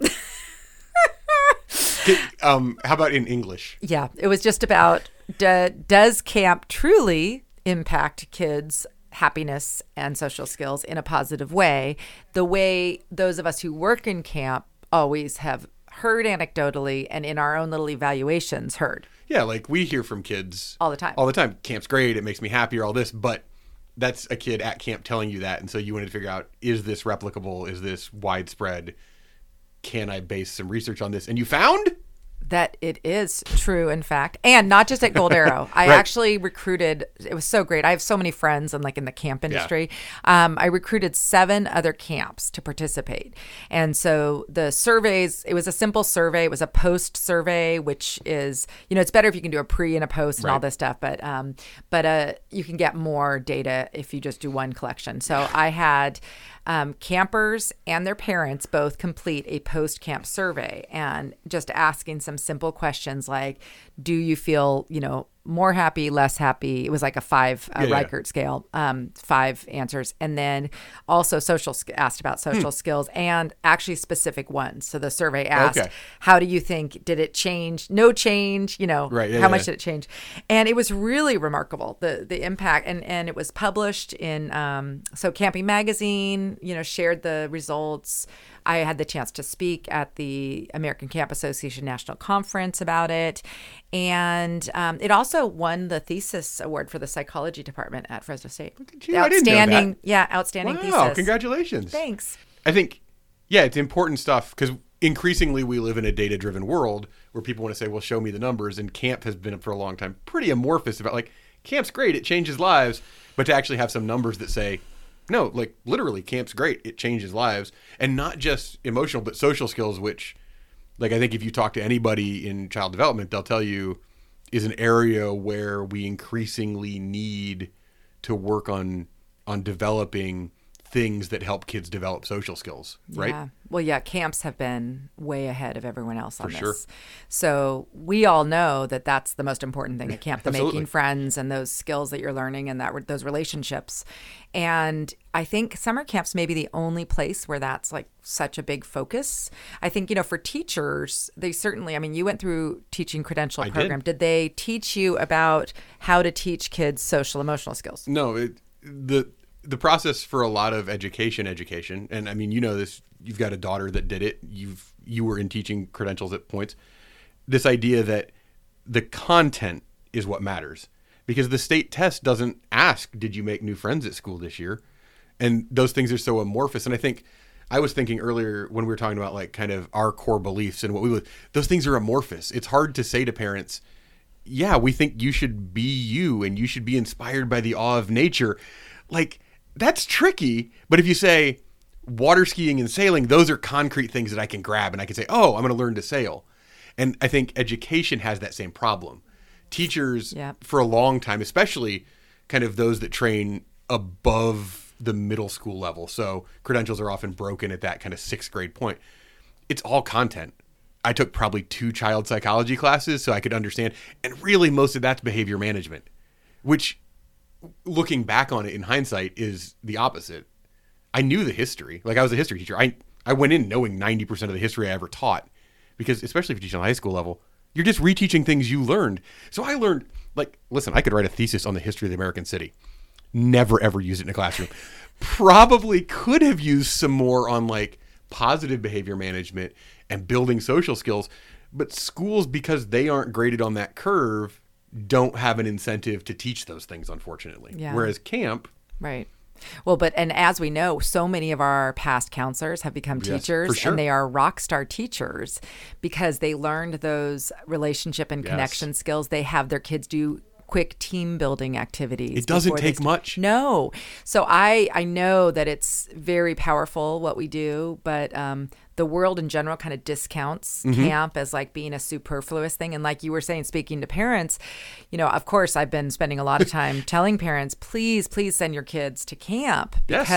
Um, 2.42 2.78
how 2.84 2.94
about 2.94 3.12
in 3.12 3.26
English? 3.26 3.78
Yeah, 3.80 4.08
it 4.16 4.28
was 4.28 4.42
just 4.42 4.62
about 4.62 5.10
do, 5.38 5.70
does 5.70 6.20
camp 6.20 6.68
truly 6.68 7.44
impact 7.64 8.30
kids' 8.30 8.86
happiness 9.14 9.82
and 9.96 10.18
social 10.18 10.46
skills 10.46 10.84
in 10.84 10.98
a 10.98 11.02
positive 11.02 11.52
way? 11.52 11.96
The 12.32 12.44
way 12.44 13.00
those 13.10 13.38
of 13.38 13.46
us 13.46 13.60
who 13.60 13.72
work 13.72 14.06
in 14.06 14.22
camp 14.22 14.66
always 14.92 15.38
have 15.38 15.66
heard 15.90 16.26
anecdotally 16.26 17.06
and 17.10 17.24
in 17.24 17.38
our 17.38 17.56
own 17.56 17.70
little 17.70 17.88
evaluations 17.88 18.76
heard. 18.76 19.06
Yeah, 19.28 19.42
like 19.42 19.68
we 19.68 19.84
hear 19.84 20.02
from 20.02 20.22
kids 20.22 20.76
All 20.80 20.90
the 20.90 20.96
time. 20.96 21.14
All 21.16 21.26
the 21.26 21.32
time. 21.32 21.56
Camp's 21.62 21.86
great. 21.86 22.16
It 22.16 22.24
makes 22.24 22.42
me 22.42 22.48
happier. 22.48 22.84
All 22.84 22.92
this, 22.92 23.10
but 23.10 23.44
that's 23.96 24.26
a 24.30 24.36
kid 24.36 24.60
at 24.60 24.80
camp 24.80 25.04
telling 25.04 25.30
you 25.30 25.40
that, 25.40 25.60
and 25.60 25.70
so 25.70 25.78
you 25.78 25.94
wanted 25.94 26.06
to 26.06 26.12
figure 26.12 26.28
out: 26.28 26.50
is 26.60 26.82
this 26.82 27.04
replicable? 27.04 27.68
Is 27.68 27.80
this 27.80 28.12
widespread? 28.12 28.94
Can 29.82 30.10
I 30.10 30.20
base 30.20 30.50
some 30.50 30.68
research 30.68 31.00
on 31.00 31.10
this? 31.10 31.28
And 31.28 31.38
you 31.38 31.44
found 31.44 31.94
that 32.48 32.76
it 32.80 32.98
is 33.04 33.42
true, 33.56 33.88
in 33.88 34.02
fact, 34.02 34.36
and 34.44 34.68
not 34.68 34.86
just 34.86 35.02
at 35.02 35.14
Gold 35.14 35.32
Arrow. 35.40 35.68
I 35.72 35.88
Right. 35.88 35.94
actually 35.98 36.38
recruited. 36.38 37.06
It 37.24 37.34
was 37.34 37.44
so 37.44 37.64
great. 37.64 37.84
I 37.84 37.90
have 37.90 38.02
so 38.02 38.16
many 38.16 38.30
friends, 38.30 38.74
and 38.74 38.84
like 38.84 38.98
in 38.98 39.04
the 39.06 39.12
camp 39.12 39.44
industry, 39.44 39.88
um, 40.24 40.56
I 40.60 40.66
recruited 40.66 41.16
seven 41.16 41.66
other 41.66 41.92
camps 41.92 42.50
to 42.50 42.62
participate. 42.62 43.34
And 43.70 43.96
so 43.96 44.44
the 44.48 44.70
surveys. 44.70 45.44
It 45.44 45.54
was 45.54 45.66
a 45.66 45.72
simple 45.72 46.04
survey. 46.04 46.44
It 46.44 46.50
was 46.50 46.62
a 46.62 46.66
post 46.66 47.16
survey, 47.16 47.78
which 47.78 48.18
is 48.24 48.66
you 48.88 48.94
know 48.94 49.00
it's 49.00 49.10
better 49.10 49.28
if 49.28 49.34
you 49.34 49.40
can 49.40 49.50
do 49.50 49.58
a 49.58 49.64
pre 49.64 49.94
and 49.96 50.04
a 50.04 50.08
post 50.08 50.40
and 50.40 50.50
all 50.50 50.60
this 50.60 50.74
stuff. 50.74 50.98
But 51.00 51.22
um, 51.24 51.54
but 51.90 52.04
uh, 52.06 52.32
you 52.50 52.64
can 52.64 52.76
get 52.76 52.94
more 52.94 53.38
data 53.38 53.88
if 53.92 54.12
you 54.14 54.20
just 54.20 54.40
do 54.40 54.50
one 54.50 54.72
collection. 54.72 55.20
So 55.20 55.48
I 55.52 55.68
had 55.70 56.20
um, 56.66 56.94
campers 56.94 57.72
and 57.86 58.06
their 58.06 58.14
parents 58.14 58.66
both 58.66 58.98
complete 58.98 59.44
a 59.48 59.60
post 59.60 60.00
camp 60.00 60.24
survey 60.24 60.86
and 60.90 61.34
just 61.46 61.70
asking 61.70 62.20
some 62.20 62.38
simple 62.38 62.72
questions 62.72 63.28
like 63.28 63.58
do 64.02 64.14
you 64.14 64.34
feel 64.34 64.86
you 64.88 65.00
know 65.00 65.26
more 65.44 65.72
happy, 65.74 66.08
less 66.10 66.36
happy. 66.38 66.84
It 66.86 66.90
was 66.90 67.02
like 67.02 67.16
a 67.16 67.20
five 67.20 67.68
uh, 67.76 67.82
Yeah, 67.82 67.88
yeah. 67.88 68.02
Likert 68.04 68.26
scale, 68.26 68.66
um, 68.72 69.10
five 69.14 69.64
answers, 69.68 70.14
and 70.20 70.38
then 70.38 70.70
also 71.08 71.38
social 71.38 71.74
sk- 71.74 71.90
asked 71.96 72.20
about 72.20 72.40
social 72.40 72.72
skills 72.72 73.08
and 73.14 73.52
actually 73.62 73.96
specific 73.96 74.48
ones. 74.50 74.86
So 74.86 74.98
the 74.98 75.10
survey 75.10 75.46
asked, 75.46 75.78
Okay. 75.78 75.90
"How 76.20 76.38
do 76.38 76.46
you 76.46 76.60
think 76.60 77.04
did 77.04 77.20
it 77.20 77.34
change? 77.34 77.90
No 77.90 78.12
change? 78.12 78.80
You 78.80 78.86
know, 78.86 79.08
Right, 79.10 79.30
yeah, 79.30 79.40
how 79.40 79.46
yeah. 79.46 79.50
much 79.50 79.64
did 79.66 79.74
it 79.74 79.80
change?" 79.80 80.08
And 80.48 80.68
it 80.68 80.74
was 80.76 80.90
really 80.90 81.36
remarkable 81.36 81.98
the 82.00 82.24
the 82.28 82.42
impact, 82.42 82.86
and 82.86 83.04
and 83.04 83.28
it 83.28 83.36
was 83.36 83.50
published 83.50 84.12
in 84.14 84.50
um, 84.52 85.02
so 85.14 85.30
Camping 85.30 85.66
Magazine. 85.66 86.56
You 86.62 86.74
know, 86.74 86.82
shared 86.82 87.22
the 87.22 87.48
results. 87.50 88.26
I 88.66 88.78
had 88.78 88.98
the 88.98 89.04
chance 89.04 89.30
to 89.32 89.42
speak 89.42 89.86
at 89.90 90.16
the 90.16 90.70
American 90.74 91.08
Camp 91.08 91.30
Association 91.30 91.84
National 91.84 92.16
Conference 92.16 92.80
about 92.80 93.10
it. 93.10 93.42
And 93.92 94.68
um, 94.74 94.98
it 95.00 95.10
also 95.10 95.46
won 95.46 95.88
the 95.88 96.00
thesis 96.00 96.60
award 96.60 96.90
for 96.90 96.98
the 96.98 97.06
psychology 97.06 97.62
department 97.62 98.06
at 98.08 98.24
Fresno 98.24 98.48
State. 98.48 98.74
at 98.80 99.06
you. 99.08 99.18
I 99.18 99.28
didn't 99.28 99.46
know 99.46 99.52
that. 99.52 99.68
outstanding, 99.68 99.96
yeah, 100.02 100.26
outstanding 100.32 100.76
Wow, 100.76 101.02
thesis. 101.08 101.14
congratulations. 101.16 101.92
Thanks. 101.92 102.38
I 102.64 102.72
think, 102.72 103.00
yeah, 103.48 103.62
it's 103.62 103.76
important 103.76 104.18
stuff 104.18 104.50
because 104.56 104.72
increasingly 105.00 105.62
we 105.62 105.78
live 105.78 105.98
in 105.98 106.04
a 106.06 106.12
data 106.12 106.38
driven 106.38 106.66
world 106.66 107.06
where 107.32 107.42
people 107.42 107.62
want 107.62 107.74
to 107.74 107.78
say, 107.78 107.88
well, 107.88 108.00
show 108.00 108.20
me 108.20 108.30
the 108.30 108.38
numbers. 108.38 108.78
And 108.78 108.92
camp 108.94 109.24
has 109.24 109.36
been 109.36 109.58
for 109.58 109.70
a 109.70 109.76
long 109.76 109.96
time 109.96 110.16
pretty 110.24 110.50
amorphous 110.50 111.00
about 111.00 111.12
like, 111.12 111.30
camp's 111.62 111.90
great, 111.90 112.16
it 112.16 112.24
changes 112.24 112.58
lives. 112.58 113.02
But 113.36 113.46
to 113.46 113.52
actually 113.52 113.78
have 113.78 113.90
some 113.90 114.06
numbers 114.06 114.38
that 114.38 114.48
say, 114.48 114.80
no, 115.30 115.50
like 115.54 115.74
literally, 115.84 116.22
camp's 116.22 116.52
great, 116.52 116.80
it 116.84 116.98
changes 116.98 117.32
lives. 117.32 117.72
And 117.98 118.16
not 118.16 118.38
just 118.38 118.78
emotional, 118.84 119.22
but 119.22 119.36
social 119.36 119.68
skills, 119.68 119.98
which, 119.98 120.36
like, 120.98 121.12
I 121.12 121.18
think 121.18 121.34
if 121.34 121.42
you 121.42 121.50
talk 121.50 121.72
to 121.74 121.82
anybody 121.82 122.46
in 122.46 122.68
child 122.68 122.92
development, 122.92 123.30
they'll 123.30 123.42
tell 123.42 123.62
you 123.62 124.00
is 124.52 124.64
an 124.64 124.78
area 124.78 125.32
where 125.32 125.82
we 125.82 126.06
increasingly 126.06 126.98
need 126.98 127.70
to 128.22 128.34
work 128.34 128.68
on 128.68 129.08
on 129.46 129.62
developing 129.62 130.50
things 130.94 131.30
that 131.30 131.42
help 131.42 131.66
kids 131.66 131.90
develop 131.90 132.24
social 132.24 132.54
skills, 132.54 132.98
right? 133.14 133.30
Yeah. 133.30 133.48
Well, 133.68 133.80
yeah, 133.80 133.98
camps 133.98 134.42
have 134.42 134.56
been 134.56 135.08
way 135.18 135.48
ahead 135.48 135.76
of 135.76 135.84
everyone 135.84 136.18
else 136.18 136.40
on 136.40 136.50
this. 136.50 136.58
sure. 136.60 136.76
So 137.28 137.88
we 137.92 138.24
all 138.24 138.44
know 138.44 138.86
that 138.86 139.04
that's 139.04 139.34
the 139.34 139.42
most 139.42 139.64
important 139.64 139.98
thing 139.98 140.12
at 140.12 140.20
camp: 140.20 140.44
the 140.44 140.52
making 140.52 140.86
friends 140.86 141.36
and 141.36 141.50
those 141.50 141.72
skills 141.72 142.10
that 142.10 142.20
you're 142.20 142.32
learning 142.32 142.70
and 142.70 142.80
that 142.80 143.08
those 143.08 143.24
relationships. 143.24 144.04
And 144.54 145.12
I 145.34 145.42
think 145.42 145.76
summer 145.76 146.04
camps 146.04 146.32
may 146.32 146.46
be 146.46 146.54
the 146.54 146.68
only 146.72 147.04
place 147.04 147.48
where 147.48 147.58
that's 147.58 147.92
like 147.92 148.08
such 148.22 148.56
a 148.56 148.62
big 148.62 148.84
focus. 148.84 149.50
I 149.82 149.88
think 149.88 150.10
you 150.10 150.14
know 150.14 150.22
for 150.22 150.38
teachers, 150.38 151.28
they 151.36 151.50
certainly. 151.50 151.96
I 151.96 151.98
mean, 151.98 152.14
you 152.14 152.24
went 152.24 152.38
through 152.38 152.82
teaching 152.92 153.24
credential 153.24 153.64
I 153.64 153.66
did. 153.66 153.74
program. 153.74 153.98
Did 153.98 154.20
they 154.20 154.50
teach 154.50 154.94
you 154.94 155.18
about 155.18 155.72
how 155.98 156.22
to 156.22 156.30
teach 156.30 156.70
kids 156.70 157.02
social 157.02 157.40
emotional 157.40 157.74
skills? 157.74 158.06
No, 158.06 158.36
it, 158.36 158.58
the 158.80 159.28
the 159.66 159.76
process 159.76 160.24
for 160.24 160.42
a 160.42 160.48
lot 160.48 160.72
of 160.72 160.88
education, 160.88 161.46
education, 161.46 162.08
and 162.10 162.28
I 162.28 162.34
mean, 162.34 162.52
you 162.52 162.60
know 162.60 162.76
this. 162.76 163.02
You've 163.22 163.38
got 163.38 163.52
a 163.52 163.56
daughter 163.56 163.90
that 163.90 164.08
did 164.08 164.22
it. 164.22 164.38
You've 164.42 164.92
you 165.04 165.24
were 165.24 165.38
in 165.38 165.48
teaching 165.48 165.86
credentials 165.88 166.32
at 166.32 166.48
points. 166.48 166.76
This 167.46 167.66
idea 167.66 168.02
that 168.02 168.30
the 168.86 169.02
content 169.02 169.82
is 170.12 170.26
what 170.26 170.42
matters 170.42 170.88
because 171.26 171.48
the 171.48 171.58
state 171.58 171.90
test 171.90 172.22
doesn't 172.22 172.58
ask, 172.70 173.18
"Did 173.18 173.34
you 173.34 173.42
make 173.42 173.62
new 173.62 173.74
friends 173.74 174.06
at 174.06 174.14
school 174.14 174.38
this 174.38 174.58
year?" 174.58 174.80
And 175.40 175.66
those 175.70 175.92
things 175.92 176.12
are 176.12 176.18
so 176.18 176.40
amorphous. 176.40 176.86
And 176.86 176.94
I 176.94 176.98
think 176.98 177.24
I 177.70 177.80
was 177.80 177.92
thinking 177.92 178.20
earlier 178.20 178.68
when 178.70 178.84
we 178.84 178.88
were 178.90 178.96
talking 178.96 179.18
about 179.18 179.34
like 179.34 179.52
kind 179.52 179.72
of 179.72 179.88
our 179.92 180.12
core 180.12 180.38
beliefs 180.38 180.84
and 180.84 180.94
what 180.94 181.02
we 181.02 181.10
would. 181.10 181.26
Those 181.52 181.66
things 181.66 181.86
are 181.86 181.96
amorphous. 181.96 182.50
It's 182.50 182.68
hard 182.68 182.94
to 182.94 183.04
say 183.04 183.24
to 183.24 183.32
parents 183.32 183.80
yeah, 184.44 184.76
we 184.76 184.92
think 184.92 185.22
you 185.22 185.32
should 185.32 185.72
be 185.72 185.82
you 185.82 186.42
and 186.42 186.58
you 186.58 186.66
should 186.66 186.84
be 186.84 186.96
inspired 186.96 187.48
by 187.48 187.60
the 187.60 187.74
awe 187.74 187.98
of 187.98 188.10
nature. 188.10 188.58
Like, 189.08 189.38
that's 189.76 190.04
tricky. 190.04 190.72
But 190.88 191.00
if 191.00 191.06
you 191.06 191.14
say 191.14 191.60
water 192.06 192.44
skiing 192.44 192.80
and 192.80 192.90
sailing, 192.90 193.26
those 193.26 193.50
are 193.50 193.56
concrete 193.56 194.10
things 194.10 194.30
that 194.30 194.40
I 194.40 194.46
can 194.46 194.62
grab 194.62 194.92
and 194.92 195.00
I 195.00 195.06
can 195.06 195.14
say, 195.14 195.26
oh, 195.28 195.54
I'm 195.54 195.62
going 195.62 195.68
to 195.68 195.74
learn 195.74 195.94
to 195.94 196.02
sail. 196.02 196.44
And 196.96 197.16
I 197.20 197.28
think 197.28 197.52
education 197.56 198.20
has 198.20 198.40
that 198.40 198.54
same 198.54 198.70
problem. 198.70 199.22
Teachers, 199.70 200.32
for 200.60 200.78
a 200.78 200.84
long 200.84 201.18
time, 201.18 201.40
especially 201.40 202.06
kind 202.48 202.62
of 202.62 202.76
those 202.76 203.00
that 203.00 203.10
train 203.10 203.64
above 203.90 204.94
the 205.00 205.12
middle 205.12 205.48
school 205.48 205.78
level, 205.78 206.06
so 206.06 206.46
credentials 206.62 207.00
are 207.00 207.10
often 207.10 207.32
broken 207.32 207.72
at 207.72 207.80
that 207.80 208.00
kind 208.00 208.12
of 208.12 208.20
sixth 208.20 208.50
grade 208.52 208.74
point 208.74 208.98
it's 209.68 209.82
all 209.82 210.02
content. 210.02 210.54
I 211.04 211.12
took 211.12 211.32
probably 211.32 211.62
two 211.62 211.92
child 211.92 212.26
psychology 212.26 212.76
classes 212.76 213.22
so 213.22 213.32
I 213.32 213.40
could 213.40 213.52
understand. 213.52 213.94
And 214.22 214.40
really, 214.42 214.70
most 214.70 214.96
of 214.96 215.02
that's 215.02 215.20
behavior 215.20 215.58
management, 215.58 216.04
which, 216.62 216.98
looking 217.84 218.24
back 218.24 218.52
on 218.52 218.66
it 218.66 218.74
in 218.74 218.82
hindsight, 218.82 219.32
is 219.36 219.74
the 219.82 219.96
opposite. 219.96 220.46
I 221.12 221.22
knew 221.22 221.44
the 221.44 221.52
history. 221.52 222.00
Like, 222.04 222.16
I 222.16 222.22
was 222.22 222.32
a 222.32 222.36
history 222.36 222.58
teacher. 222.58 222.78
I, 222.78 222.96
I 223.24 223.32
went 223.32 223.52
in 223.52 223.68
knowing 223.68 223.98
90% 223.98 224.42
of 224.42 224.52
the 224.52 224.58
history 224.58 224.88
I 224.88 224.92
ever 224.92 225.08
taught 225.08 225.48
because, 225.96 226.22
especially 226.22 226.54
if 226.54 226.62
you 226.62 226.68
teach 226.68 226.74
on 226.74 226.80
the 226.80 226.86
high 226.86 226.92
school 226.92 227.12
level, 227.12 227.40
you're 227.74 227.84
just 227.84 228.00
reteaching 228.00 228.44
things 228.44 228.70
you 228.70 228.82
learned. 228.82 229.20
So 229.50 229.64
I 229.64 229.74
learned, 229.74 230.06
like, 230.34 230.58
listen, 230.70 230.94
I 230.94 231.00
could 231.00 231.12
write 231.12 231.24
a 231.24 231.28
thesis 231.28 231.66
on 231.66 231.74
the 231.74 231.80
history 231.80 232.06
of 232.06 232.10
the 232.10 232.16
American 232.16 232.44
city. 232.44 232.72
Never 233.32 233.82
ever 233.82 234.00
use 234.00 234.20
it 234.20 234.24
in 234.24 234.30
a 234.30 234.34
classroom. 234.34 234.68
Probably 235.20 236.00
could 236.00 236.42
have 236.42 236.60
used 236.60 236.90
some 236.90 237.10
more 237.10 237.48
on 237.48 237.66
like 237.66 237.98
positive 238.30 238.80
behavior 238.80 239.16
management 239.16 239.72
and 240.08 240.26
building 240.26 240.60
social 240.60 240.94
skills. 240.94 241.28
But 241.72 241.92
schools, 241.92 242.46
because 242.46 242.88
they 242.88 243.08
aren't 243.08 243.32
graded 243.32 243.60
on 243.60 243.74
that 243.74 243.96
curve, 243.96 244.60
don't 245.06 245.36
have 245.36 245.58
an 245.58 245.66
incentive 245.66 246.24
to 246.24 246.34
teach 246.34 246.66
those 246.66 246.84
things, 246.84 247.08
unfortunately. 247.08 247.74
Yeah. 247.76 247.94
Whereas 247.94 248.18
camp, 248.18 248.68
Right. 249.00 249.26
Well, 249.84 249.96
but 249.96 250.12
and 250.16 250.32
as 250.32 250.60
we 250.60 250.68
know, 250.70 250.98
so 250.98 251.26
many 251.28 251.52
of 251.52 251.60
our 251.60 251.92
past 251.94 252.30
counselors 252.30 252.82
have 252.82 252.92
become 252.94 253.18
Yes, 253.22 253.42
teachers, 253.42 253.76
sure. 253.78 253.92
and 253.92 253.98
they 253.98 254.08
are 254.08 254.28
rock 254.28 254.58
star 254.60 254.84
teachers 254.84 255.60
because 256.00 256.40
they 256.40 256.54
learned 256.54 256.94
those 256.94 257.52
relationship 257.66 258.30
and 258.32 258.44
Yes. 258.44 258.50
connection 258.50 258.94
skills. 258.94 259.28
They 259.28 259.42
have 259.42 259.68
their 259.68 259.78
kids 259.80 260.06
do 260.06 260.40
quick 260.66 260.98
team 260.98 261.38
building 261.38 261.76
activities. 261.76 262.36
It 262.38 262.46
doesn't 262.46 262.76
take 262.78 263.00
much. 263.00 263.38
No. 263.38 263.92
So 264.24 264.44
I 264.48 264.88
I 264.92 265.04
know 265.04 265.50
that 265.52 265.68
it's 265.68 266.08
very 266.14 266.54
powerful 266.54 267.20
what 267.20 267.36
we 267.36 267.46
do, 267.46 268.00
but 268.02 268.34
um, 268.36 268.70
the 268.96 269.04
world 269.06 269.38
in 269.38 269.48
general 269.48 269.76
kind 269.76 269.92
of 269.92 270.04
discounts 270.04 270.82
Mm-hmm. 270.84 271.04
camp 271.06 271.36
as 271.36 271.52
like 271.52 271.72
being 271.72 271.92
a 271.92 271.98
superfluous 271.98 272.76
thing. 272.76 272.94
And 272.94 273.02
like 273.02 273.22
you 273.22 273.32
were 273.32 273.40
saying, 273.40 273.64
speaking 273.64 274.00
to 274.00 274.06
parents, 274.06 274.58
you 275.10 275.18
know, 275.18 275.28
of 275.28 275.44
course, 275.44 275.76
I've 275.76 275.90
been 275.90 276.10
spending 276.10 276.38
a 276.38 276.44
lot 276.44 276.60
of 276.60 276.68
time 276.80 277.02
telling 277.02 277.38
parents, 277.38 277.74
please, 277.74 278.28
please 278.28 278.54
send 278.56 278.74
your 278.74 278.82
kids 278.82 279.24
to 279.26 279.36
camp 279.36 279.96
Yes. 280.08 280.28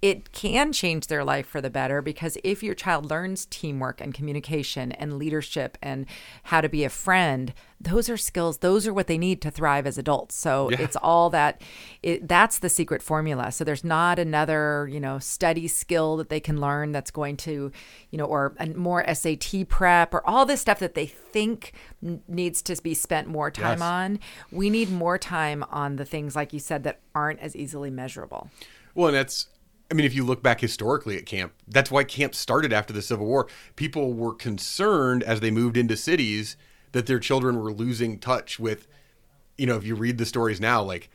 It 0.00 0.30
can 0.32 0.72
change 0.72 1.08
their 1.08 1.24
life 1.24 1.46
for 1.46 1.60
the 1.60 1.70
better. 1.70 2.00
Because 2.00 2.38
if 2.44 2.62
your 2.62 2.74
child 2.74 3.10
learns 3.10 3.46
teamwork 3.46 4.00
and 4.00 4.14
communication 4.14 4.92
and 4.92 5.18
leadership 5.18 5.76
and 5.82 6.06
how 6.44 6.60
to 6.60 6.68
be 6.68 6.84
a 6.84 6.88
friend, 6.88 7.52
those 7.80 8.08
are 8.08 8.16
skills. 8.16 8.58
Those 8.58 8.86
are 8.86 8.94
what 8.94 9.08
they 9.08 9.18
need 9.18 9.40
to 9.42 9.50
thrive 9.50 9.86
as 9.88 9.98
adults. 9.98 10.36
So 10.36 10.70
Yeah. 10.70 10.80
it's 10.82 10.96
all 10.96 11.30
that. 11.30 11.60
It, 12.02 12.28
that's 12.28 12.58
the 12.60 12.68
secret 12.68 13.02
formula. 13.02 13.50
So 13.50 13.64
there's 13.64 13.82
not 13.84 14.18
another, 14.20 14.88
you 14.90 15.00
know, 15.00 15.18
study 15.18 15.66
skill 15.66 16.16
that 16.18 16.28
they 16.28 16.40
can 16.40 16.60
learn 16.60 16.92
that's 16.92 17.10
going 17.10 17.36
to, 17.38 17.72
you 18.10 18.18
know, 18.18 18.24
or 18.24 18.54
more 18.76 19.04
SAT 19.12 19.64
prep 19.68 20.14
or 20.14 20.24
all 20.28 20.46
this 20.46 20.60
stuff 20.60 20.78
that 20.78 20.94
they 20.94 21.06
think 21.06 21.72
n- 22.04 22.22
needs 22.28 22.62
to 22.62 22.80
be 22.82 22.94
spent 22.94 23.26
more 23.26 23.50
time 23.50 23.78
Yes. 23.78 23.82
on. 23.82 24.18
We 24.52 24.70
need 24.70 24.90
more 24.92 25.18
time 25.18 25.64
on 25.70 25.96
the 25.96 26.04
things, 26.04 26.36
like 26.36 26.52
you 26.52 26.60
said, 26.60 26.84
that 26.84 27.00
aren't 27.16 27.40
as 27.40 27.56
easily 27.56 27.90
measurable. 27.90 28.50
Well, 28.94 29.08
and 29.08 29.16
that's, 29.16 29.48
I 29.90 29.94
mean, 29.94 30.04
if 30.04 30.14
you 30.14 30.24
look 30.24 30.42
back 30.42 30.60
historically 30.60 31.16
at 31.16 31.24
camp, 31.24 31.54
that's 31.66 31.90
why 31.90 32.04
camp 32.04 32.34
started 32.34 32.72
after 32.72 32.92
the 32.92 33.00
Civil 33.00 33.26
War. 33.26 33.48
People 33.74 34.12
were 34.12 34.34
concerned 34.34 35.22
as 35.22 35.40
they 35.40 35.50
moved 35.50 35.76
into 35.76 35.96
cities 35.96 36.56
that 36.92 37.06
their 37.06 37.18
children 37.18 37.58
were 37.58 37.72
losing 37.72 38.18
touch 38.18 38.58
with, 38.58 38.86
you 39.56 39.66
know, 39.66 39.76
if 39.76 39.84
you 39.84 39.94
read 39.94 40.18
the 40.18 40.26
stories 40.26 40.60
now, 40.60 40.82
like, 40.82 41.08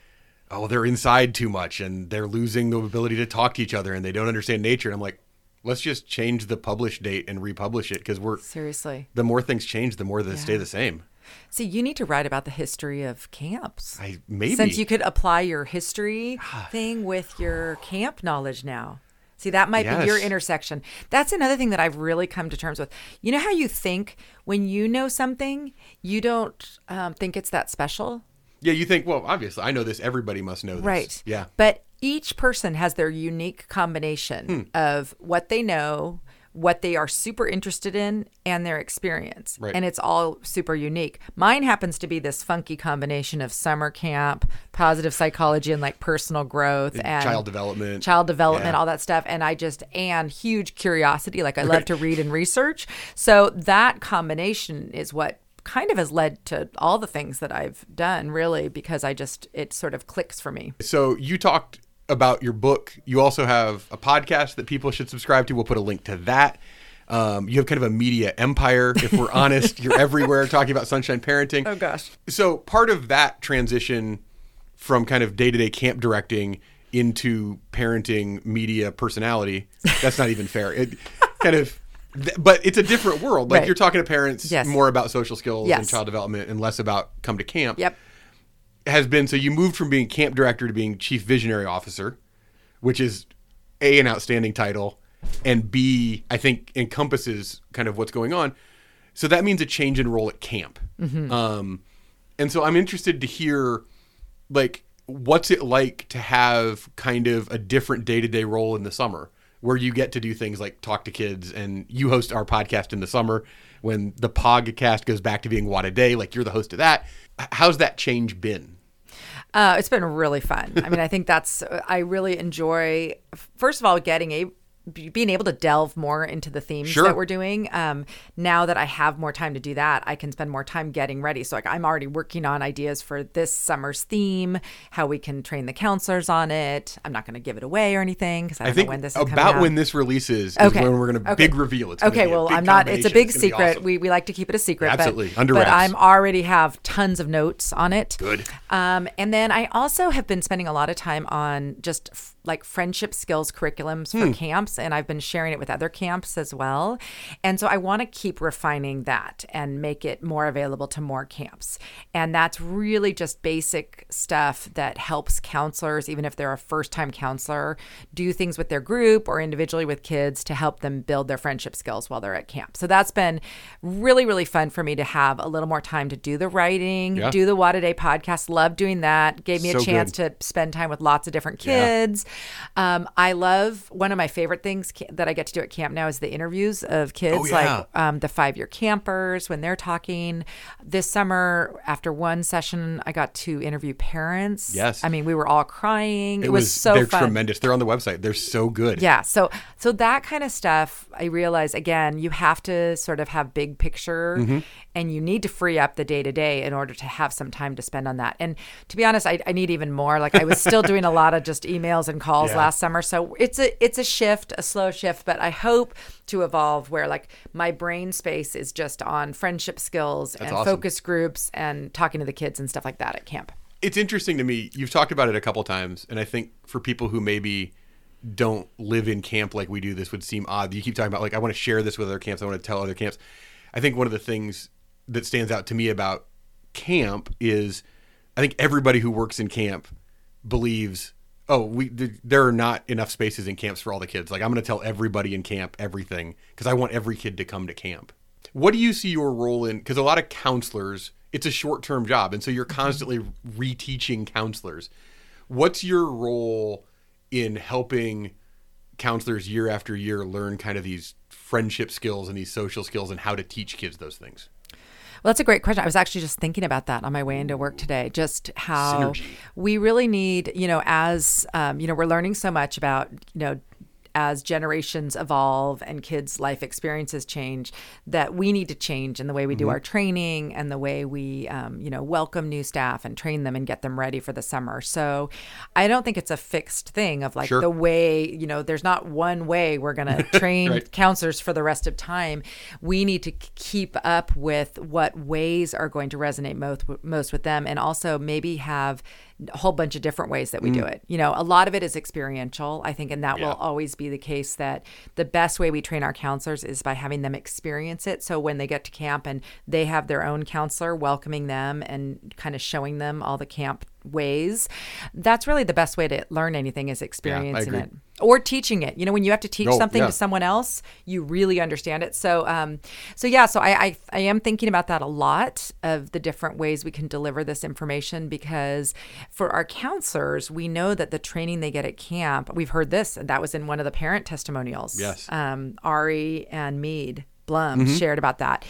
oh, 0.49 0.67
they're 0.67 0.85
inside 0.85 1.35
too 1.35 1.49
much 1.49 1.79
and 1.79 2.09
they're 2.09 2.27
losing 2.27 2.69
the 2.71 2.77
ability 2.77 3.15
to 3.17 3.25
talk 3.25 3.53
to 3.55 3.61
each 3.61 3.73
other 3.73 3.93
and 3.93 4.03
they 4.03 4.11
don't 4.11 4.27
understand 4.27 4.61
nature. 4.61 4.89
And 4.89 4.95
I'm 4.95 5.01
like, 5.01 5.19
let's 5.63 5.81
just 5.81 6.07
change 6.07 6.47
the 6.47 6.57
publish 6.57 6.99
date 6.99 7.25
and 7.27 7.41
republish 7.41 7.91
it 7.91 7.99
because 7.99 8.19
we're, 8.19 8.37
Seriously. 8.39 9.07
the 9.13 9.23
more 9.23 9.41
things 9.41 9.65
change, 9.65 9.95
the 9.97 10.03
more 10.03 10.23
they 10.23 10.35
stay 10.35 10.57
the 10.57 10.65
same. 10.65 11.03
See, 11.49 11.63
you 11.63 11.81
need 11.83 11.97
to 11.97 12.05
write 12.05 12.25
about 12.25 12.45
the 12.45 12.51
history 12.51 13.03
of 13.03 13.29
camps. 13.31 13.99
I 13.99 14.19
maybe. 14.27 14.55
Since 14.55 14.77
you 14.77 14.85
could 14.85 15.01
apply 15.01 15.41
your 15.41 15.65
history 15.65 16.39
thing 16.71 17.03
with 17.03 17.39
your 17.39 17.75
camp 17.81 18.23
knowledge 18.23 18.63
now. 18.63 18.99
See, 19.37 19.49
that 19.49 19.69
might 19.69 19.83
be 19.99 20.05
your 20.05 20.17
intersection. 20.17 20.81
That's 21.09 21.33
another 21.33 21.57
thing 21.57 21.69
that 21.71 21.79
I've 21.79 21.97
really 21.97 22.27
come 22.27 22.49
to 22.49 22.55
terms 22.55 22.79
with. 22.79 22.89
You 23.21 23.33
know 23.33 23.39
how 23.39 23.49
you 23.49 23.67
think 23.67 24.15
when 24.45 24.67
you 24.69 24.87
know 24.87 25.09
something, 25.09 25.73
you 26.01 26.21
don't 26.21 26.79
um, 26.87 27.13
think 27.13 27.35
it's 27.35 27.49
that 27.49 27.69
special? 27.69 28.23
yeah, 28.61 28.71
you 28.71 28.85
think, 28.85 29.05
well, 29.05 29.23
obviously, 29.25 29.61
I 29.61 29.71
know 29.71 29.83
this. 29.83 29.99
Everybody 29.99 30.41
must 30.41 30.63
know 30.63 30.75
this. 30.77 30.85
Right. 30.85 31.23
Yeah. 31.25 31.45
But 31.57 31.83
each 31.99 32.37
person 32.37 32.75
has 32.75 32.93
their 32.93 33.09
unique 33.09 33.65
Hmm. 33.67 33.73
combination 33.73 34.69
of 34.73 35.13
what 35.19 35.49
they 35.49 35.61
know, 35.61 36.21
what 36.53 36.81
they 36.81 36.95
are 36.95 37.07
super 37.07 37.47
interested 37.47 37.95
in 37.95 38.27
and 38.45 38.65
their 38.65 38.77
experience. 38.79 39.57
Right. 39.59 39.75
And 39.75 39.83
it's 39.83 39.99
all 39.99 40.37
super 40.43 40.75
unique. 40.75 41.19
Mine 41.35 41.63
happens 41.63 41.97
to 41.99 42.07
be 42.07 42.19
this 42.19 42.43
funky 42.43 42.75
combination 42.77 43.41
of 43.41 43.51
summer 43.51 43.89
camp, 43.89 44.49
positive 44.71 45.13
psychology, 45.13 45.71
and 45.71 45.81
like 45.81 45.99
personal 45.99 46.43
growth 46.43 46.99
and 47.03 47.23
child 47.23 47.45
development. 47.45 48.03
child 48.03 48.27
development, 48.27 48.73
Yeah. 48.73 48.79
all 48.79 48.85
that 48.85 49.01
stuff. 49.01 49.23
And 49.27 49.43
I 49.43 49.55
just, 49.55 49.83
and 49.93 50.29
huge 50.29 50.75
curiosity. 50.75 51.43
Like 51.43 51.57
I 51.57 51.63
love 51.63 51.85
to 51.85 51.95
read 51.95 52.19
and 52.19 52.31
research. 52.31 52.87
So 53.15 53.49
that 53.51 53.99
combination 53.99 54.91
is 54.91 55.13
what 55.13 55.39
kind 55.63 55.89
of 55.89 55.97
has 55.97 56.11
led 56.11 56.45
to 56.45 56.69
all 56.77 56.99
the 56.99 57.07
things 57.07 57.39
that 57.39 57.51
I've 57.51 57.85
done, 57.95 58.31
really, 58.31 58.67
because 58.67 59.03
I 59.03 59.13
just, 59.13 59.47
it 59.53 59.71
sort 59.73 59.93
of 59.93 60.07
clicks 60.07 60.39
for 60.41 60.51
me. 60.51 60.73
So 60.81 61.15
you 61.17 61.37
talked 61.37 61.79
about 62.09 62.43
your 62.43 62.53
book. 62.53 62.97
You 63.05 63.21
also 63.21 63.45
have 63.45 63.87
a 63.91 63.97
podcast 63.97 64.55
that 64.55 64.65
people 64.67 64.91
should 64.91 65.09
subscribe 65.09 65.47
to. 65.47 65.55
We'll 65.55 65.63
put 65.63 65.77
a 65.77 65.81
link 65.81 66.03
to 66.05 66.17
that. 66.17 66.59
Um, 67.07 67.49
you 67.49 67.57
have 67.57 67.65
kind 67.65 67.77
of 67.77 67.83
a 67.83 67.89
media 67.89 68.33
empire, 68.37 68.93
if 68.95 69.11
we're 69.13 69.31
honest. 69.33 69.79
You're 69.81 69.99
everywhere 69.99 70.47
talking 70.47 70.71
about 70.71 70.87
sunshine 70.87 71.19
parenting. 71.19 71.67
Oh, 71.67 71.75
gosh. 71.75 72.11
So 72.27 72.57
part 72.57 72.89
of 72.89 73.07
that 73.09 73.41
transition 73.41 74.19
from 74.75 75.05
kind 75.05 75.23
of 75.23 75.35
day 75.35 75.51
to 75.51 75.57
day 75.57 75.69
camp 75.69 75.99
directing 76.01 76.59
into 76.91 77.59
parenting 77.71 78.43
media 78.45 78.91
personality, 78.91 79.67
that's 80.01 80.17
not 80.19 80.29
even 80.29 80.45
fair. 80.47 80.71
It 80.73 80.97
kind 81.39 81.55
of, 81.55 81.79
th- 82.15 82.35
but 82.37 82.59
it's 82.65 82.77
a 82.77 82.83
different 82.83 83.21
world. 83.21 83.49
Like 83.49 83.59
Right. 83.61 83.65
you're 83.67 83.75
talking 83.75 83.99
to 83.99 84.05
parents 84.07 84.51
Yes. 84.51 84.67
more 84.67 84.87
about 84.87 85.09
social 85.09 85.35
skills 85.35 85.69
and 85.71 85.87
child 85.87 86.05
development 86.05 86.49
and 86.49 86.59
less 86.59 86.79
about 86.79 87.09
come 87.23 87.37
to 87.39 87.43
camp 87.43 87.79
Yep. 87.79 87.97
Has 88.87 89.07
been 89.07 89.27
so 89.27 89.35
you 89.35 89.51
moved 89.51 89.75
from 89.75 89.89
being 89.89 90.07
camp 90.07 90.35
director 90.35 90.67
to 90.67 90.73
being 90.73 90.97
chief 90.97 91.23
visionary 91.23 91.65
officer, 91.65 92.17
which 92.81 92.99
is 92.99 93.25
a 93.81 93.99
an 93.99 94.07
outstanding 94.07 94.53
title, 94.53 94.99
and 95.45 95.71
b 95.71 96.23
I 96.29 96.37
think 96.37 96.71
encompasses 96.75 97.61
kind 97.71 97.87
of 97.87 97.97
what's 97.97 98.11
going 98.11 98.33
on. 98.33 98.55
So 99.13 99.27
that 99.27 99.43
means 99.43 99.61
a 99.61 99.65
change 99.65 99.99
in 99.99 100.07
role 100.09 100.29
at 100.29 100.39
camp. 100.39 100.79
Um, 101.31 101.81
and 102.39 102.51
so 102.51 102.63
I'm 102.63 102.75
interested 102.75 103.21
to 103.21 103.27
hear, 103.27 103.83
like, 104.49 104.83
what's 105.05 105.51
it 105.51 105.63
like 105.63 106.07
to 106.09 106.17
have 106.17 106.89
kind 106.95 107.27
of 107.27 107.47
a 107.51 107.57
different 107.57 108.05
day 108.05 108.21
to 108.21 108.27
day 108.27 108.43
role 108.43 108.75
in 108.75 108.83
the 108.83 108.91
summer, 108.91 109.29
where 109.61 109.77
you 109.77 109.93
get 109.93 110.11
to 110.13 110.19
do 110.19 110.33
things 110.33 110.59
like 110.59 110.81
talk 110.81 111.05
to 111.05 111.11
kids, 111.11 111.51
and 111.51 111.85
you 111.89 112.09
host 112.09 112.33
our 112.33 112.43
podcast 112.43 112.91
in 112.91 112.99
the 113.01 113.07
summer 113.07 113.43
when 113.81 114.13
the 114.17 114.29
podcast 114.29 115.05
goes 115.05 115.21
back 115.21 115.41
to 115.43 115.49
being 115.49 115.65
What 115.65 115.85
a 115.85 115.91
Day, 115.91 116.15
like 116.15 116.35
you're 116.35 116.43
the 116.43 116.51
host 116.51 116.73
of 116.73 116.77
that. 116.77 117.05
How's 117.51 117.77
that 117.77 117.97
change 117.97 118.41
been? 118.41 118.72
Uh, 119.53 119.75
it's 119.77 119.89
been 119.89 120.03
really 120.03 120.39
fun. 120.39 120.73
I 120.83 120.89
mean, 120.89 120.99
I 120.99 121.07
think 121.07 121.27
that's 121.27 121.63
I 121.87 121.99
really 121.99 122.37
enjoy. 122.39 123.13
First 123.57 123.81
of 123.81 123.85
all, 123.85 123.99
getting 123.99 124.31
a 124.31 124.45
being 124.91 125.29
able 125.29 125.45
to 125.45 125.53
delve 125.53 125.95
more 125.95 126.25
into 126.25 126.49
the 126.49 126.59
themes 126.59 126.89
Sure. 126.89 127.05
that 127.05 127.15
we're 127.15 127.25
doing. 127.25 127.69
Um, 127.71 128.05
now 128.35 128.65
that 128.65 128.75
I 128.75 128.83
have 128.83 129.17
more 129.17 129.31
time 129.31 129.53
to 129.53 129.59
do 129.61 129.73
that, 129.75 130.03
I 130.05 130.15
can 130.15 130.31
spend 130.33 130.51
more 130.51 130.63
time 130.65 130.91
getting 130.91 131.21
ready. 131.21 131.43
So 131.45 131.55
like 131.55 131.65
I'm 131.65 131.85
already 131.85 132.07
working 132.07 132.45
on 132.45 132.61
ideas 132.61 133.01
for 133.01 133.23
this 133.23 133.53
summer's 133.55 134.03
theme, 134.03 134.59
how 134.91 135.05
we 135.07 135.19
can 135.19 135.41
train 135.41 135.67
the 135.67 135.73
counselors 135.73 136.27
on 136.27 136.51
it. 136.51 136.97
I'm 137.05 137.13
not 137.13 137.25
going 137.25 137.35
to 137.35 137.39
give 137.39 137.55
it 137.55 137.63
away 137.63 137.95
or 137.95 138.01
anything 138.01 138.45
because 138.45 138.59
I 138.59 138.65
I 138.65 138.67
don't 138.67 138.75
think 138.75 138.87
know 138.87 138.91
when 138.91 139.01
this 139.01 139.15
is 139.15 139.21
about 139.21 139.55
out. 139.55 139.61
when 139.61 139.75
this 139.75 139.93
releases 139.93 140.57
is 140.57 140.57
Okay. 140.57 140.81
when 140.83 140.99
we're 140.99 141.11
going 141.11 141.23
to 141.23 141.31
Okay. 141.31 141.47
big 141.47 141.55
reveal. 141.55 141.93
It's 141.93 142.03
okay, 142.03 142.27
well, 142.27 142.49
I'm 142.51 142.65
not. 142.65 142.89
It's 142.89 143.05
a 143.05 143.09
big 143.09 143.29
It's 143.29 143.39
secret. 143.39 143.69
awesome. 143.77 143.83
We, 143.83 143.97
we 143.97 144.09
like 144.09 144.25
to 144.25 144.33
keep 144.33 144.49
it 144.49 144.55
a 144.55 144.59
secret. 144.59 144.91
Absolutely. 144.91 145.29
but, 145.29 145.37
Under 145.37 145.53
but. 145.53 145.67
I'm 145.69 145.95
already 145.95 146.41
have 146.41 146.83
tons 146.83 147.21
of 147.21 147.29
notes 147.29 147.71
on 147.71 147.93
it. 147.93 148.17
Good. 148.19 148.43
Um, 148.69 149.07
and 149.17 149.33
then 149.33 149.49
I 149.51 149.69
also 149.71 150.09
have 150.09 150.27
been 150.27 150.41
spending 150.41 150.67
a 150.67 150.73
lot 150.73 150.89
of 150.89 150.97
time 150.97 151.25
on 151.27 151.77
just 151.81 152.09
like 152.45 152.63
friendship 152.63 153.13
skills 153.13 153.51
curriculums 153.51 154.11
for 154.11 154.25
Hmm. 154.25 154.31
camps, 154.33 154.77
and 154.77 154.93
I've 154.93 155.07
been 155.07 155.19
sharing 155.19 155.53
it 155.53 155.59
with 155.59 155.69
other 155.69 155.89
camps 155.89 156.37
as 156.37 156.53
well. 156.53 156.97
And 157.43 157.59
so 157.59 157.67
I 157.67 157.77
want 157.77 158.01
to 158.01 158.05
keep 158.05 158.41
refining 158.41 159.03
that 159.03 159.45
and 159.49 159.81
make 159.81 160.03
it 160.05 160.23
more 160.23 160.47
available 160.47 160.87
to 160.87 161.01
more 161.01 161.25
camps. 161.25 161.79
And 162.13 162.33
that's 162.35 162.59
really 162.59 163.13
just 163.13 163.41
basic 163.41 164.05
stuff 164.09 164.69
that 164.73 164.97
helps 164.97 165.39
counselors, 165.39 166.09
even 166.09 166.25
if 166.25 166.35
they're 166.35 166.53
a 166.53 166.57
first 166.57 166.91
time 166.91 167.11
counselor, 167.11 167.77
do 168.13 168.33
things 168.33 168.57
with 168.57 168.69
their 168.69 168.81
group 168.81 169.27
or 169.27 169.39
individually 169.39 169.85
with 169.85 170.03
kids 170.03 170.43
to 170.45 170.53
help 170.53 170.81
them 170.81 171.01
build 171.01 171.27
their 171.27 171.37
friendship 171.37 171.75
skills 171.75 172.09
while 172.09 172.19
they're 172.21 172.35
at 172.35 172.47
camp. 172.47 172.75
So 172.75 172.87
that's 172.87 173.11
been 173.11 173.39
really, 173.81 174.25
really 174.25 174.45
fun 174.45 174.69
for 174.69 174.83
me 174.83 174.95
to 174.95 175.03
have 175.03 175.39
a 175.39 175.47
little 175.47 175.67
more 175.69 175.81
time 175.81 176.09
to 176.09 176.17
do 176.17 176.37
the 176.37 176.47
writing, 176.49 177.17
Yeah. 177.17 177.29
do 177.31 177.45
the 177.45 177.55
What 177.55 177.75
a 177.75 177.81
Day 177.81 177.93
podcast. 177.93 178.49
Love 178.49 178.75
doing 178.75 179.01
that. 179.01 179.43
Gave 179.43 179.61
me 179.61 179.71
So 179.71 179.79
a 179.79 179.81
chance 179.81 180.11
good. 180.11 180.39
to 180.39 180.45
spend 180.45 180.73
time 180.73 180.89
with 180.89 181.01
lots 181.01 181.27
of 181.27 181.33
different 181.33 181.63
Yeah. 181.65 182.23
Um, 182.75 183.07
I 183.17 183.33
love 183.33 183.89
one 183.91 184.11
of 184.11 184.17
my 184.17 184.27
favorite 184.27 184.63
things 184.63 184.91
ca- 184.97 185.05
that 185.11 185.27
I 185.27 185.33
get 185.33 185.47
to 185.47 185.53
do 185.53 185.59
at 185.61 185.69
camp 185.69 185.93
now 185.93 186.07
is 186.07 186.19
the 186.19 186.31
interviews 186.31 186.83
of 186.83 187.13
kids, 187.13 187.37
Oh, 187.39 187.45
yeah. 187.45 187.77
like 187.77 187.87
um, 187.95 188.19
the 188.19 188.27
five 188.27 188.57
year 188.57 188.67
campers 188.67 189.49
when 189.49 189.61
they're 189.61 189.75
talking. 189.75 190.43
This 190.83 191.09
summer, 191.09 191.79
after 191.85 192.11
one 192.11 192.43
session, 192.43 193.01
I 193.05 193.11
got 193.11 193.33
to 193.35 193.61
interview 193.61 193.93
parents. 193.93 194.73
Yes. 194.75 195.03
I 195.03 195.09
mean, 195.09 195.25
we 195.25 195.35
were 195.35 195.47
all 195.47 195.63
crying. 195.63 196.41
It, 196.43 196.47
It 196.47 196.49
was, 196.51 196.63
was, 196.63 196.71
so 196.73 196.93
they're 196.93 197.05
fun. 197.05 197.23
tremendous. 197.23 197.59
They're 197.59 197.73
on 197.73 197.79
the 197.79 197.85
website. 197.85 198.21
They're 198.21 198.33
so 198.33 198.69
good. 198.69 199.01
Yeah. 199.01 199.21
So 199.21 199.49
so 199.77 199.91
that 199.93 200.23
kind 200.23 200.43
of 200.43 200.51
stuff, 200.51 201.07
I 201.13 201.25
realize 201.25 201.73
again, 201.73 202.17
you 202.19 202.29
have 202.31 202.61
to 202.63 202.97
sort 202.97 203.19
of 203.19 203.29
have 203.29 203.53
big 203.53 203.77
picture 203.77 204.37
Mm-hmm. 204.39 204.59
and 204.95 205.13
you 205.13 205.21
need 205.21 205.43
to 205.43 205.49
free 205.49 205.77
up 205.79 205.95
the 205.95 206.03
day 206.05 206.23
to 206.23 206.31
day 206.31 206.63
in 206.63 206.73
order 206.73 206.93
to 206.93 207.05
have 207.05 207.31
some 207.33 207.51
time 207.51 207.75
to 207.75 207.81
spend 207.81 208.07
on 208.07 208.17
that. 208.17 208.35
And 208.39 208.55
to 208.89 208.97
be 208.97 209.05
honest, 209.05 209.25
I, 209.27 209.39
I 209.45 209.51
need 209.51 209.69
even 209.69 209.91
more. 209.91 210.19
Like 210.19 210.35
I 210.35 210.43
was 210.43 210.59
still 210.59 210.81
doing 210.81 211.03
a 211.05 211.11
lot 211.11 211.33
of 211.33 211.43
just 211.43 211.63
emails 211.63 212.07
and 212.07 212.19
calls 212.23 212.51
Yeah. 212.51 212.57
last 212.57 212.79
summer. 212.79 213.01
So 213.01 213.35
it's 213.39 213.59
a 213.59 213.83
it's 213.83 213.97
a 213.97 214.03
shift, 214.03 214.53
a 214.57 214.63
slow 214.63 214.89
shift, 214.91 215.25
but 215.25 215.39
I 215.39 215.49
hope 215.49 215.93
to 216.27 216.41
evolve 216.43 216.89
where 216.89 217.07
like 217.07 217.27
my 217.51 217.71
brain 217.71 218.11
space 218.13 218.55
is 218.55 218.71
just 218.71 219.01
on 219.03 219.33
friendship 219.33 219.79
skills 219.79 220.35
and 220.35 220.51
awesome. 220.51 220.65
focus 220.65 220.99
groups 221.01 221.51
and 221.53 221.93
talking 221.93 222.19
to 222.19 222.25
the 222.25 222.33
kids 222.33 222.59
and 222.59 222.69
stuff 222.69 222.85
like 222.85 222.97
that 222.99 223.15
at 223.15 223.25
camp. 223.25 223.51
It's 223.81 223.97
interesting 223.97 224.37
to 224.37 224.45
me. 224.45 224.71
You've 224.73 224.91
talked 224.91 225.11
about 225.11 225.27
it 225.27 225.35
a 225.35 225.41
couple 225.41 225.61
times, 225.65 226.07
and 226.09 226.17
I 226.17 226.23
think 226.23 226.51
for 226.65 226.79
people 226.79 227.09
who 227.09 227.19
maybe 227.19 227.73
don't 228.35 228.69
live 228.79 229.09
in 229.09 229.21
camp 229.21 229.53
like 229.53 229.67
we 229.67 229.81
do, 229.81 229.93
this 229.93 230.13
would 230.13 230.23
seem 230.23 230.45
odd. 230.47 230.73
You 230.73 230.81
keep 230.81 230.95
talking 230.95 231.09
about 231.11 231.21
like 231.21 231.33
I 231.33 231.39
want 231.39 231.53
to 231.53 231.59
share 231.59 231.83
this 231.83 231.97
with 231.97 232.07
other 232.07 232.19
camps. 232.19 232.41
I 232.41 232.45
want 232.45 232.61
to 232.61 232.65
tell 232.65 232.81
other 232.81 232.93
camps. 232.93 233.17
I 233.73 233.81
think 233.81 233.97
one 233.97 234.07
of 234.07 234.13
the 234.13 234.19
things 234.19 234.69
that 235.09 235.25
stands 235.25 235.51
out 235.51 235.65
to 235.67 235.75
me 235.75 235.89
about 235.89 236.27
camp 236.71 237.35
is 237.41 237.83
I 238.37 238.41
think 238.41 238.55
everybody 238.57 238.99
who 238.99 239.11
works 239.11 239.39
in 239.41 239.49
camp 239.49 239.87
believes 240.47 241.13
oh 241.49 241.61
we 241.61 241.89
th- 241.89 242.11
there 242.23 242.45
are 242.45 242.51
not 242.51 242.83
enough 242.87 243.11
spaces 243.11 243.47
in 243.47 243.55
camps 243.55 243.81
for 243.81 243.93
all 243.93 243.99
the 243.99 244.07
kids. 244.07 244.31
Like 244.31 244.41
i'm 244.41 244.51
going 244.51 244.61
to 244.61 244.65
tell 244.65 244.81
everybody 244.83 245.33
in 245.35 245.43
camp 245.43 245.75
everything 245.79 246.35
because 246.51 246.67
i 246.67 246.73
want 246.73 246.91
every 246.91 247.15
kid 247.15 247.37
to 247.37 247.45
come 247.45 247.67
to 247.67 247.73
camp. 247.73 248.11
What 248.53 248.71
do 248.71 248.79
you 248.79 248.93
see 248.93 249.09
your 249.09 249.33
role 249.33 249.65
in 249.65 249.77
because 249.79 249.97
a 249.97 250.03
lot 250.03 250.17
of 250.17 250.29
counselors 250.29 251.11
it's 251.31 251.45
a 251.45 251.51
short-term 251.51 252.05
job 252.05 252.33
and 252.33 252.43
so 252.43 252.51
you're 252.51 252.65
mm-hmm. 252.65 252.81
constantly 252.81 253.19
reteaching 253.47 254.25
counselors. 254.25 254.89
What's 255.47 255.83
your 255.83 256.05
role 256.05 256.85
in 257.31 257.55
helping 257.55 258.31
counselors 258.97 259.49
year 259.49 259.67
after 259.67 259.95
year 259.95 260.23
learn 260.23 260.57
kind 260.57 260.77
of 260.77 260.83
these 260.83 261.15
friendship 261.29 261.89
skills 261.91 262.29
and 262.29 262.37
these 262.37 262.51
social 262.51 262.83
skills 262.83 263.09
and 263.11 263.21
how 263.21 263.35
to 263.35 263.43
teach 263.43 263.75
kids 263.77 263.97
those 263.97 264.17
things 264.17 264.49
Well, 265.23 265.29
that's 265.29 265.39
a 265.39 265.45
great 265.45 265.63
question. 265.63 265.81
I 265.81 265.85
was 265.85 265.95
actually 265.95 266.21
just 266.21 266.37
thinking 266.37 266.65
about 266.65 266.87
that 266.87 267.05
on 267.05 267.13
my 267.13 267.23
way 267.23 267.39
into 267.39 267.55
work 267.55 267.77
today. 267.77 268.09
Just 268.13 268.51
how 268.57 269.11
Synergy. 269.11 269.23
we 269.55 269.77
really 269.77 270.07
need, 270.07 270.51
you 270.53 270.67
know, 270.67 270.81
as 270.85 271.45
um, 271.53 271.79
you 271.79 271.87
know, 271.87 271.93
we're 271.93 272.05
learning 272.05 272.33
so 272.33 272.51
much 272.51 272.77
about, 272.77 273.09
you 273.11 273.39
know, 273.39 273.59
as 274.15 274.43
generations 274.43 275.15
evolve 275.15 275.81
and 275.85 276.01
kids' 276.03 276.39
life 276.39 276.61
experiences 276.63 277.25
change, 277.25 277.71
that 278.05 278.33
we 278.33 278.51
need 278.51 278.67
to 278.67 278.75
change 278.75 279.19
in 279.19 279.27
the 279.27 279.33
way 279.33 279.47
we 279.47 279.55
do 279.55 279.69
our 279.69 279.79
training 279.79 280.53
and 280.53 280.71
the 280.71 280.77
way 280.77 281.03
we, 281.05 281.47
um, 281.47 281.79
you 281.81 281.89
know, 281.89 282.03
welcome 282.03 282.47
new 282.49 282.63
staff 282.63 283.05
and 283.05 283.17
train 283.17 283.43
them 283.43 283.55
and 283.55 283.65
get 283.65 283.81
them 283.81 283.99
ready 283.99 284.19
for 284.19 284.31
the 284.33 284.41
summer. 284.41 284.81
So, 284.81 285.29
I 285.75 285.87
don't 285.87 286.03
think 286.03 286.17
it's 286.17 286.31
a 286.31 286.37
fixed 286.37 286.89
thing 286.89 287.23
of 287.23 287.35
like 287.35 287.47
Sure. 287.47 287.61
the 287.61 287.69
way, 287.69 288.29
you 288.29 288.45
know, 288.47 288.61
there's 288.61 288.83
not 288.83 289.07
one 289.07 289.47
way 289.47 289.77
we're 289.77 289.93
going 289.93 290.07
to 290.15 290.23
train 290.39 290.71
Right. 290.71 290.91
counselors 290.91 291.39
for 291.39 291.53
the 291.53 291.63
rest 291.63 291.87
of 291.87 291.97
time. 291.97 292.43
We 292.81 293.05
need 293.05 293.23
to 293.23 293.31
keep 293.31 293.97
up 294.03 294.35
with 294.35 294.77
what 294.79 295.17
ways 295.17 295.73
are 295.73 295.89
going 295.89 296.09
to 296.09 296.17
resonate 296.17 296.55
most 296.55 296.83
most 297.01 297.31
with 297.31 297.43
them, 297.43 297.65
and 297.65 297.79
also 297.79 298.19
maybe 298.19 298.57
have 298.57 299.01
a 299.53 299.57
whole 299.57 299.71
bunch 299.71 299.95
of 299.95 300.01
different 300.01 300.31
ways 300.31 300.51
that 300.51 300.61
we 300.61 300.69
do 300.71 300.83
it. 300.85 301.01
You 301.07 301.17
know, 301.17 301.33
a 301.35 301.43
lot 301.43 301.67
of 301.67 301.75
it 301.75 301.83
is 301.83 301.95
experiential, 301.95 302.81
I 302.85 302.93
think, 302.93 303.11
and 303.11 303.23
that 303.23 303.35
Mm. 303.35 303.39
Yeah. 303.39 303.45
will 303.47 303.53
always 303.55 303.95
be 303.95 304.09
the 304.09 304.17
case. 304.17 304.55
That 304.55 304.85
the 305.15 305.25
best 305.25 305.59
way 305.59 305.71
we 305.71 305.81
train 305.81 306.03
our 306.03 306.13
counselors 306.13 306.63
is 306.63 306.81
by 306.81 306.93
having 306.93 307.21
them 307.23 307.35
experience 307.35 308.07
it. 308.07 308.23
So 308.23 308.39
when 308.39 308.57
they 308.57 308.67
get 308.67 308.83
to 308.85 308.91
camp 308.91 309.25
and 309.25 309.41
they 309.67 309.85
have 309.85 310.07
their 310.07 310.23
own 310.25 310.43
counselor 310.43 310.95
welcoming 310.95 311.47
them 311.47 311.83
and 311.85 312.33
kind 312.37 312.55
of 312.55 312.61
showing 312.61 312.97
them 312.99 313.23
all 313.23 313.37
the 313.37 313.45
camp 313.45 313.85
ways, 314.03 314.67
that's 315.13 315.47
really 315.47 315.63
the 315.63 315.73
best 315.73 315.97
way 315.97 316.07
to 316.07 316.25
learn 316.29 316.55
anything 316.55 316.89
is 316.89 317.01
experiencing 317.01 317.67
agree. 317.73 317.79
it. 317.79 317.91
Or 318.21 318.39
teaching 318.39 318.83
it. 318.83 318.97
You 318.97 319.05
know, 319.05 319.11
when 319.11 319.23
you 319.23 319.31
have 319.31 319.39
to 319.41 319.47
teach 319.47 319.67
Oh, 319.67 319.77
something 319.77 320.01
yeah. 320.01 320.05
to 320.07 320.11
someone 320.11 320.43
else, 320.43 320.81
you 321.05 321.23
really 321.23 321.59
understand 321.59 322.03
it. 322.03 322.13
So, 322.15 322.47
um, 322.47 322.79
so 323.15 323.25
yeah, 323.27 323.47
so 323.47 323.59
I, 323.59 323.83
I, 323.85 323.97
I 324.11 324.19
am 324.19 324.39
thinking 324.39 324.69
about 324.69 324.87
that 324.87 325.01
a 325.01 325.07
lot 325.07 325.71
of 325.81 326.11
the 326.11 326.19
different 326.19 326.57
ways 326.57 326.85
we 326.85 326.91
can 326.91 327.07
deliver 327.07 327.43
this 327.43 327.63
information 327.63 328.29
because 328.29 328.93
for 329.31 329.49
our 329.49 329.65
counselors, 329.65 330.51
we 330.51 330.67
know 330.67 330.93
that 330.93 331.09
the 331.11 331.19
training 331.19 331.59
they 331.59 331.71
get 331.71 331.85
at 331.85 331.97
camp, 331.97 332.51
we've 332.53 332.69
heard 332.69 332.91
this, 332.91 333.17
and 333.17 333.27
that 333.29 333.41
was 333.41 333.55
in 333.55 333.65
one 333.67 333.79
of 333.79 333.85
the 333.85 333.91
parent 333.91 334.25
testimonials. 334.25 334.99
Yes. 334.99 335.25
Um, 335.31 335.75
Ari 335.83 336.47
and 336.51 336.79
Mead 336.79 337.25
Blum 337.45 337.85
shared 337.87 338.17
about 338.19 338.37
that. 338.37 338.63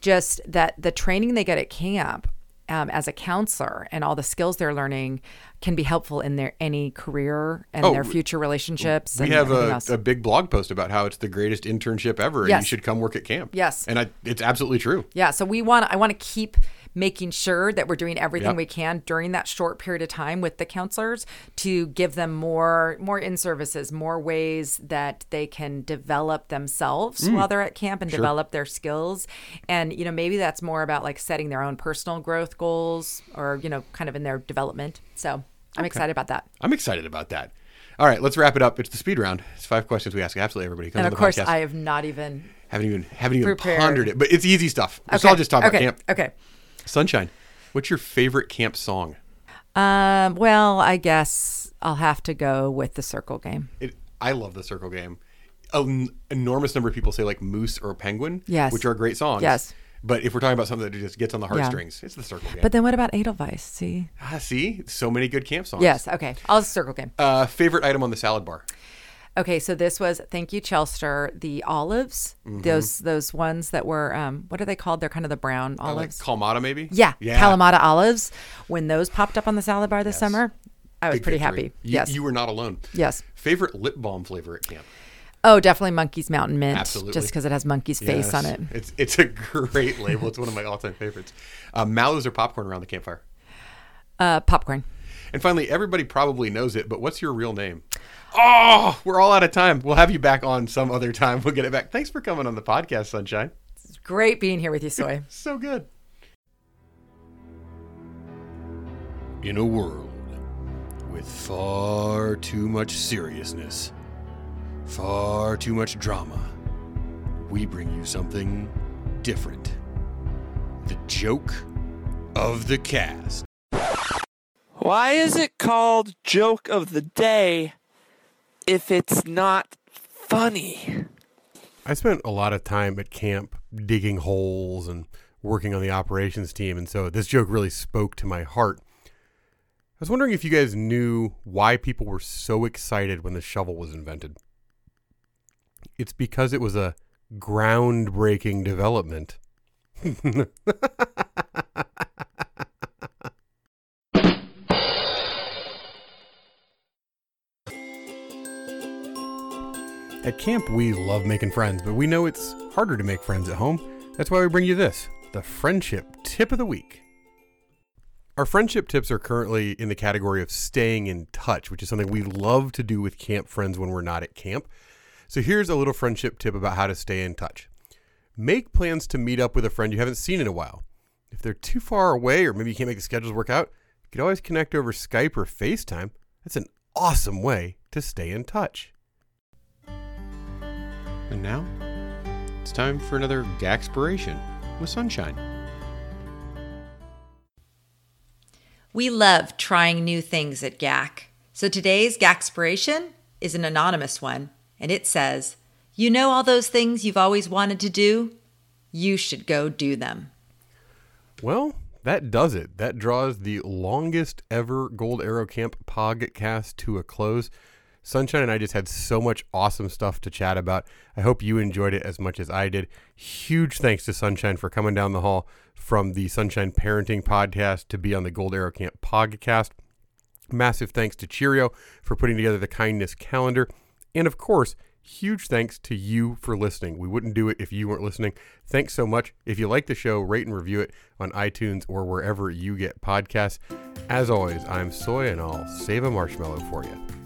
Just 0.00 0.40
that 0.46 0.74
the 0.78 0.92
training 0.92 1.34
they 1.34 1.42
get 1.42 1.58
at 1.58 1.68
camp 1.70 2.28
um, 2.70 2.88
as 2.90 3.06
a 3.08 3.12
counselor 3.12 3.86
and 3.92 4.02
all 4.04 4.14
the 4.14 4.22
skills 4.22 4.56
they're 4.56 4.72
learning 4.72 5.20
can 5.60 5.74
be 5.74 5.82
helpful 5.82 6.20
in 6.20 6.36
their 6.36 6.54
any 6.60 6.90
career 6.90 7.66
and 7.74 7.84
Oh, 7.84 7.92
their 7.92 8.04
future 8.04 8.38
relationships. 8.38 9.18
We 9.18 9.26
and 9.26 9.34
have 9.34 9.50
a, 9.50 9.80
a 9.92 9.98
big 9.98 10.22
blog 10.22 10.48
post 10.50 10.70
about 10.70 10.90
how 10.90 11.04
it's 11.04 11.18
the 11.18 11.28
greatest 11.28 11.64
internship 11.64 12.18
ever, 12.20 12.42
and 12.42 12.48
Yes. 12.50 12.62
you 12.62 12.66
should 12.68 12.82
come 12.82 13.00
work 13.00 13.16
at 13.16 13.24
camp. 13.24 13.50
Yes. 13.52 13.86
and 13.86 13.98
I, 13.98 14.08
it's 14.24 14.40
absolutely 14.40 14.78
true. 14.78 15.04
Yeah, 15.12 15.30
so 15.32 15.44
we 15.44 15.60
want 15.60 15.86
I 15.92 15.96
want 15.96 16.10
to 16.10 16.16
keep 16.18 16.56
making 16.94 17.30
sure 17.30 17.72
that 17.72 17.86
we're 17.88 17.96
doing 17.96 18.18
everything 18.18 18.48
Yep. 18.50 18.56
we 18.56 18.66
can 18.66 19.02
during 19.06 19.32
that 19.32 19.46
short 19.46 19.78
period 19.78 20.02
of 20.02 20.08
time 20.08 20.40
with 20.40 20.58
the 20.58 20.64
counselors 20.66 21.24
to 21.56 21.86
give 21.88 22.14
them 22.14 22.32
more 22.34 22.96
more 23.00 23.18
in 23.18 23.36
services, 23.36 23.92
more 23.92 24.18
ways 24.18 24.78
that 24.82 25.24
they 25.30 25.46
can 25.46 25.82
develop 25.82 26.48
themselves 26.48 27.28
Mm. 27.28 27.34
while 27.34 27.48
they're 27.48 27.62
at 27.62 27.74
camp 27.74 28.02
and 28.02 28.10
develop 28.10 28.50
their 28.50 28.64
skills. 28.66 29.26
And 29.68 29.92
you 29.92 30.04
know, 30.04 30.12
maybe 30.12 30.36
that's 30.36 30.62
more 30.62 30.82
about 30.82 31.04
like 31.04 31.18
setting 31.18 31.48
their 31.48 31.62
own 31.62 31.76
personal 31.76 32.20
growth 32.20 32.58
goals 32.58 33.22
or, 33.34 33.60
you 33.62 33.68
know, 33.68 33.84
kind 33.92 34.08
of 34.08 34.16
in 34.16 34.22
their 34.22 34.38
development. 34.38 35.00
So, 35.14 35.44
I'm 35.76 35.84
excited 35.84 36.10
about 36.10 36.26
that. 36.28 36.44
I'm 36.60 36.72
excited 36.72 37.06
about 37.06 37.28
that. 37.28 37.52
All 37.98 38.06
right, 38.06 38.20
let's 38.20 38.36
wrap 38.36 38.56
it 38.56 38.62
up. 38.62 38.80
It's 38.80 38.88
the 38.88 38.96
speed 38.96 39.18
round. 39.18 39.44
It's 39.56 39.66
five 39.66 39.86
questions 39.86 40.14
we 40.14 40.22
ask 40.22 40.36
absolutely 40.36 40.66
everybody. 40.66 40.90
And 40.94 41.06
of 41.06 41.14
course, 41.14 41.36
podcast. 41.38 41.46
I 41.46 41.58
have 41.58 41.74
not 41.74 42.04
even 42.04 42.44
haven't 42.68 42.86
even 42.86 43.02
haven't 43.02 43.38
even 43.38 43.46
Prepared. 43.46 43.78
pondered 43.80 44.08
it, 44.08 44.18
but 44.18 44.32
it's 44.32 44.44
easy 44.44 44.68
stuff. 44.68 45.00
Okay, 45.12 45.28
all 45.28 45.36
just 45.36 45.50
talk 45.50 45.60
about 45.62 45.74
okay, 45.74 45.84
camp. 45.84 46.00
Okay. 46.08 46.32
Sunshine. 46.86 47.30
What's 47.72 47.90
your 47.90 47.98
favorite 47.98 48.48
camp 48.48 48.76
song? 48.76 49.16
Um, 49.76 50.34
well, 50.34 50.80
I 50.80 50.96
guess 50.96 51.72
I'll 51.80 51.94
have 51.96 52.22
to 52.24 52.34
go 52.34 52.70
with 52.70 52.94
the 52.94 53.02
circle 53.02 53.38
game. 53.38 53.68
It, 53.78 53.94
I 54.20 54.32
love 54.32 54.54
the 54.54 54.62
circle 54.64 54.90
game. 54.90 55.18
An 55.72 56.08
enormous 56.30 56.74
number 56.74 56.88
of 56.88 56.94
people 56.94 57.12
say 57.12 57.22
like 57.22 57.40
Moose 57.40 57.78
or 57.78 57.94
Penguin, 57.94 58.42
Yes. 58.46 58.72
which 58.72 58.84
are 58.84 58.94
great 58.94 59.16
songs. 59.16 59.42
Yes. 59.42 59.72
But 60.02 60.24
if 60.24 60.32
we're 60.34 60.40
talking 60.40 60.54
about 60.54 60.66
something 60.66 60.90
that 60.90 60.98
just 60.98 61.18
gets 61.18 61.34
on 61.34 61.40
the 61.40 61.46
heartstrings, 61.46 62.02
it's 62.02 62.14
the 62.14 62.22
circle 62.22 62.48
game. 62.50 62.60
But 62.62 62.72
then 62.72 62.82
what 62.82 62.94
about 62.94 63.10
Edelweiss? 63.14 63.62
See? 63.62 64.08
ah, 64.20 64.38
see, 64.38 64.82
so 64.86 65.10
many 65.10 65.28
good 65.28 65.44
camp 65.44 65.66
songs. 65.66 65.82
Yes. 65.82 66.08
Okay. 66.08 66.34
I'll 66.48 66.62
circle 66.62 66.94
game. 66.94 67.12
Uh, 67.18 67.44
favorite 67.46 67.84
item 67.84 68.02
on 68.02 68.10
the 68.10 68.16
salad 68.16 68.44
bar? 68.44 68.64
Okay. 69.38 69.58
So 69.58 69.74
this 69.74 69.98
was 70.00 70.20
thank 70.30 70.52
you, 70.52 70.60
Chelster. 70.60 71.38
The 71.38 71.62
olives, 71.64 72.34
Mm-hmm. 72.46 72.60
those 72.62 72.98
those 73.00 73.32
ones 73.32 73.70
that 73.70 73.86
were 73.86 74.14
um, 74.14 74.44
what 74.48 74.60
are 74.60 74.64
they 74.64 74.76
called? 74.76 75.00
They're 75.00 75.08
kind 75.08 75.24
of 75.24 75.30
the 75.30 75.36
brown 75.36 75.76
Uh, 75.78 75.84
like 75.84 75.96
olives. 75.96 76.20
Kalmata, 76.20 76.60
maybe. 76.60 76.88
yeah, 76.90 77.14
yeah. 77.20 77.40
Kalamata 77.40 77.80
olives. 77.80 78.32
When 78.66 78.88
those 78.88 79.08
popped 79.08 79.38
up 79.38 79.46
on 79.48 79.54
the 79.56 79.62
salad 79.62 79.88
bar 79.90 80.02
this 80.04 80.18
summer, 80.18 80.52
I 81.00 81.08
was 81.10 81.16
Big 81.16 81.22
pretty 81.22 81.38
victory. 81.38 81.62
happy. 81.62 81.74
You, 81.82 81.92
yes. 81.94 82.12
you 82.12 82.22
were 82.22 82.32
not 82.32 82.48
alone. 82.48 82.78
yes. 82.92 83.22
Favorite 83.34 83.74
lip 83.74 83.94
balm 83.96 84.24
flavor 84.24 84.56
at 84.56 84.62
camp? 84.66 84.84
Oh, 85.42 85.58
definitely 85.60 85.92
Monkey's 85.92 86.28
Mountain 86.28 86.58
Mint. 86.58 86.78
Absolutely. 86.78 87.14
Just 87.14 87.28
because 87.28 87.46
it 87.46 87.52
has 87.52 87.64
Monkey's 87.64 87.98
face 88.00 88.34
on 88.34 88.44
it. 88.44 88.60
It's 88.72 88.92
it's 88.98 89.18
a 89.18 89.24
great 89.24 89.98
label. 89.98 90.28
It's 90.28 90.38
one 90.38 90.48
of 90.48 90.54
my 90.54 90.64
all 90.64 90.76
time 90.76 90.92
favorites. 90.92 91.32
Uh, 91.72 91.86
mallows 91.86 92.26
or 92.26 92.30
popcorn 92.30 92.66
around 92.66 92.80
the 92.80 92.86
campfire? 92.86 93.22
Uh, 94.18 94.40
popcorn. 94.40 94.84
And 95.32 95.40
finally, 95.40 95.70
everybody 95.70 96.04
probably 96.04 96.50
knows 96.50 96.76
it, 96.76 96.88
but 96.88 97.00
what's 97.00 97.22
your 97.22 97.32
real 97.32 97.52
name? 97.54 97.82
Oh, 98.36 99.00
we're 99.04 99.20
all 99.20 99.32
out 99.32 99.42
of 99.42 99.50
time. 99.50 99.80
We'll 99.80 99.96
have 99.96 100.10
you 100.10 100.18
back 100.18 100.44
on 100.44 100.66
some 100.66 100.90
other 100.90 101.12
time. 101.12 101.40
We'll 101.42 101.54
get 101.54 101.64
it 101.64 101.72
back. 101.72 101.90
Thanks 101.90 102.10
for 102.10 102.20
coming 102.20 102.46
on 102.46 102.54
the 102.54 102.62
podcast, 102.62 103.06
Sunshine. 103.06 103.50
It's 103.84 103.98
great 103.98 104.38
being 104.40 104.60
here 104.60 104.70
with 104.70 104.82
you, 104.82 104.90
Soy. 104.90 105.22
So 105.28 105.58
good. 105.58 105.86
In 109.42 109.56
a 109.56 109.64
world 109.64 110.10
with 111.10 111.26
far 111.26 112.36
too 112.36 112.68
much 112.68 112.92
seriousness, 112.92 113.92
far 114.84 115.56
too 115.56 115.74
much 115.74 115.98
drama, 115.98 116.38
we 117.48 117.66
bring 117.66 117.92
you 117.94 118.04
something 118.04 118.70
different. 119.22 119.74
The 120.86 120.98
joke 121.06 121.52
of 122.36 122.68
the 122.68 122.78
cast. 122.78 123.44
Why 124.74 125.12
is 125.12 125.36
it 125.36 125.58
called 125.58 126.14
joke 126.22 126.68
of 126.68 126.92
the 126.92 127.02
day 127.02 127.74
if 128.66 128.90
it's 128.90 129.24
not 129.24 129.76
funny? 129.88 131.06
I 131.86 131.94
spent 131.94 132.20
a 132.24 132.30
lot 132.30 132.52
of 132.52 132.64
time 132.64 132.98
at 132.98 133.10
camp 133.10 133.56
digging 133.74 134.18
holes 134.18 134.88
and 134.88 135.06
working 135.42 135.74
on 135.74 135.82
the 135.82 135.90
operations 135.90 136.52
team, 136.52 136.76
and 136.76 136.88
so 136.88 137.10
this 137.10 137.26
joke 137.26 137.48
really 137.50 137.70
spoke 137.70 138.14
to 138.16 138.26
my 138.26 138.42
heart. 138.42 138.80
I 139.06 140.00
was 140.00 140.10
wondering 140.10 140.32
if 140.32 140.44
you 140.44 140.50
guys 140.50 140.74
knew 140.74 141.34
why 141.44 141.76
people 141.76 142.06
were 142.06 142.20
so 142.20 142.64
excited 142.64 143.22
when 143.22 143.34
the 143.34 143.40
shovel 143.40 143.76
was 143.76 143.92
invented. 143.92 144.36
It's 145.98 146.12
because 146.12 146.52
it 146.52 146.60
was 146.60 146.76
a 146.76 146.94
groundbreaking 147.38 148.64
development. 148.64 149.38
At 160.22 160.36
camp, 160.36 160.68
we 160.68 160.92
love 160.92 161.24
making 161.24 161.52
friends, 161.52 161.80
but 161.80 161.94
we 161.94 162.06
know 162.06 162.26
it's 162.26 162.54
harder 162.74 162.94
to 162.94 163.02
make 163.02 163.22
friends 163.22 163.48
at 163.48 163.56
home. 163.56 163.80
That's 164.18 164.30
why 164.30 164.42
we 164.42 164.48
bring 164.48 164.66
you 164.66 164.74
this 164.74 165.08
the 165.32 165.42
Friendship 165.42 166.04
Tip 166.24 166.52
of 166.52 166.58
the 166.58 166.66
Week. 166.66 167.00
Our 168.36 168.44
friendship 168.44 168.86
tips 168.86 169.10
are 169.10 169.18
currently 169.18 169.72
in 169.72 169.88
the 169.88 169.94
category 169.94 170.42
of 170.42 170.50
staying 170.50 171.06
in 171.06 171.28
touch, 171.32 171.70
which 171.70 171.82
is 171.82 171.88
something 171.88 172.08
we 172.08 172.22
love 172.22 172.70
to 172.72 172.82
do 172.82 173.00
with 173.00 173.16
camp 173.16 173.48
friends 173.48 173.78
when 173.78 173.88
we're 173.88 174.02
not 174.02 174.22
at 174.22 174.34
camp. 174.34 174.68
So 175.26 175.40
here's 175.40 175.70
a 175.70 175.74
little 175.74 175.94
friendship 175.94 176.38
tip 176.38 176.54
about 176.54 176.76
how 176.76 176.86
to 176.86 176.94
stay 176.94 177.24
in 177.24 177.34
touch. 177.34 177.70
Make 178.36 178.74
plans 178.74 179.06
to 179.08 179.18
meet 179.18 179.40
up 179.40 179.56
with 179.56 179.64
a 179.64 179.70
friend 179.70 179.90
you 179.90 180.00
haven't 180.00 180.16
seen 180.16 180.38
in 180.38 180.46
a 180.46 180.52
while. 180.52 180.84
If 181.32 181.40
they're 181.40 181.54
too 181.54 181.80
far 181.80 182.12
away 182.12 182.44
or 182.44 182.52
maybe 182.52 182.68
you 182.68 182.76
can't 182.76 182.88
make 182.88 182.98
the 182.98 183.02
schedules 183.02 183.32
work 183.32 183.48
out, 183.48 183.70
you 184.04 184.10
can 184.12 184.20
always 184.20 184.42
connect 184.42 184.74
over 184.74 184.92
Skype 184.92 185.38
or 185.38 185.46
FaceTime. 185.46 186.10
That's 186.44 186.56
an 186.56 186.66
awesome 186.94 187.40
way 187.40 187.78
to 187.92 188.02
stay 188.02 188.30
in 188.30 188.44
touch. 188.44 188.92
And 191.30 191.42
now, 191.42 191.64
it's 192.60 192.72
time 192.72 192.98
for 192.98 193.16
another 193.16 193.44
GACspiration 193.58 194.38
with 194.80 194.90
Sunshine. 194.90 195.36
We 198.92 199.08
love 199.08 199.56
trying 199.56 200.04
new 200.04 200.20
things 200.20 200.64
at 200.64 200.78
GAC. 200.78 201.24
So 201.52 201.68
today's 201.68 202.18
GACspiration 202.18 203.10
is 203.40 203.54
an 203.54 203.64
anonymous 203.64 204.20
one, 204.20 204.50
and 204.80 204.90
it 204.90 205.06
says, 205.06 205.56
You 205.94 206.10
know 206.10 206.30
all 206.30 206.42
those 206.42 206.68
things 206.68 207.04
you've 207.04 207.16
always 207.16 207.48
wanted 207.48 207.78
to 207.80 207.90
do? 207.90 208.32
You 208.90 209.16
should 209.16 209.46
go 209.46 209.68
do 209.68 209.94
them. 209.94 210.32
Well, 211.42 211.74
that 212.02 212.30
does 212.30 212.54
it. 212.54 212.78
That 212.78 212.98
draws 212.98 213.40
the 213.40 213.60
longest 213.60 214.42
ever 214.50 214.88
Gold 214.88 215.22
Arrow 215.22 215.46
Camp 215.46 215.76
podcast 215.86 216.76
to 216.78 216.98
a 216.98 217.02
close. 217.04 217.50
Sunshine 218.10 218.42
and 218.42 218.50
I 218.50 218.58
just 218.58 218.72
had 218.72 218.88
so 218.88 219.20
much 219.20 219.44
awesome 219.54 219.88
stuff 219.88 220.20
to 220.22 220.30
chat 220.30 220.58
about. 220.58 220.84
I 221.16 221.20
hope 221.20 221.44
you 221.44 221.58
enjoyed 221.58 221.94
it 221.94 222.02
as 222.02 222.18
much 222.18 222.40
as 222.40 222.50
I 222.50 222.68
did. 222.68 222.88
Huge 223.14 223.78
thanks 223.78 224.04
to 224.06 224.12
Sunshine 224.12 224.56
for 224.56 224.68
coming 224.68 224.94
down 224.94 225.12
the 225.12 225.20
hall 225.20 225.46
from 225.76 226.14
the 226.14 226.26
Sunshine 226.26 226.72
Parenting 226.72 227.22
Podcast 227.22 227.86
to 227.86 227.98
be 227.98 228.12
on 228.12 228.24
the 228.24 228.32
Gold 228.32 228.52
Arrow 228.52 228.72
Camp 228.72 229.00
podcast. 229.00 229.70
Massive 230.50 230.90
thanks 230.90 231.14
to 231.16 231.28
Cheerio 231.28 231.70
for 232.02 232.16
putting 232.16 232.36
together 232.36 232.58
the 232.58 232.66
kindness 232.66 233.14
calendar. 233.14 233.68
And 234.12 234.26
of 234.26 234.36
course, 234.36 234.74
huge 235.00 235.46
thanks 235.46 235.78
to 235.78 235.94
you 235.94 236.36
for 236.40 236.58
listening. 236.58 236.98
We 236.98 237.06
wouldn't 237.06 237.34
do 237.34 237.48
it 237.48 237.58
if 237.60 237.72
you 237.72 237.86
weren't 237.86 238.02
listening. 238.02 238.32
Thanks 238.66 238.92
so 238.92 239.06
much. 239.06 239.34
If 239.46 239.60
you 239.60 239.68
like 239.68 239.86
the 239.86 239.94
show, 239.94 240.18
rate 240.18 240.48
and 240.48 240.56
review 240.56 240.80
it 240.80 240.90
on 241.20 241.30
iTunes 241.30 241.84
or 241.86 242.04
wherever 242.04 242.50
you 242.50 242.76
get 242.76 243.00
podcasts. 243.02 243.60
As 244.08 244.30
always, 244.30 244.64
I'm 244.64 244.90
Soy 244.90 245.28
and 245.28 245.40
I'll 245.40 245.68
save 245.68 246.02
a 246.02 246.10
marshmallow 246.10 246.58
for 246.72 246.82
you. 246.82 247.19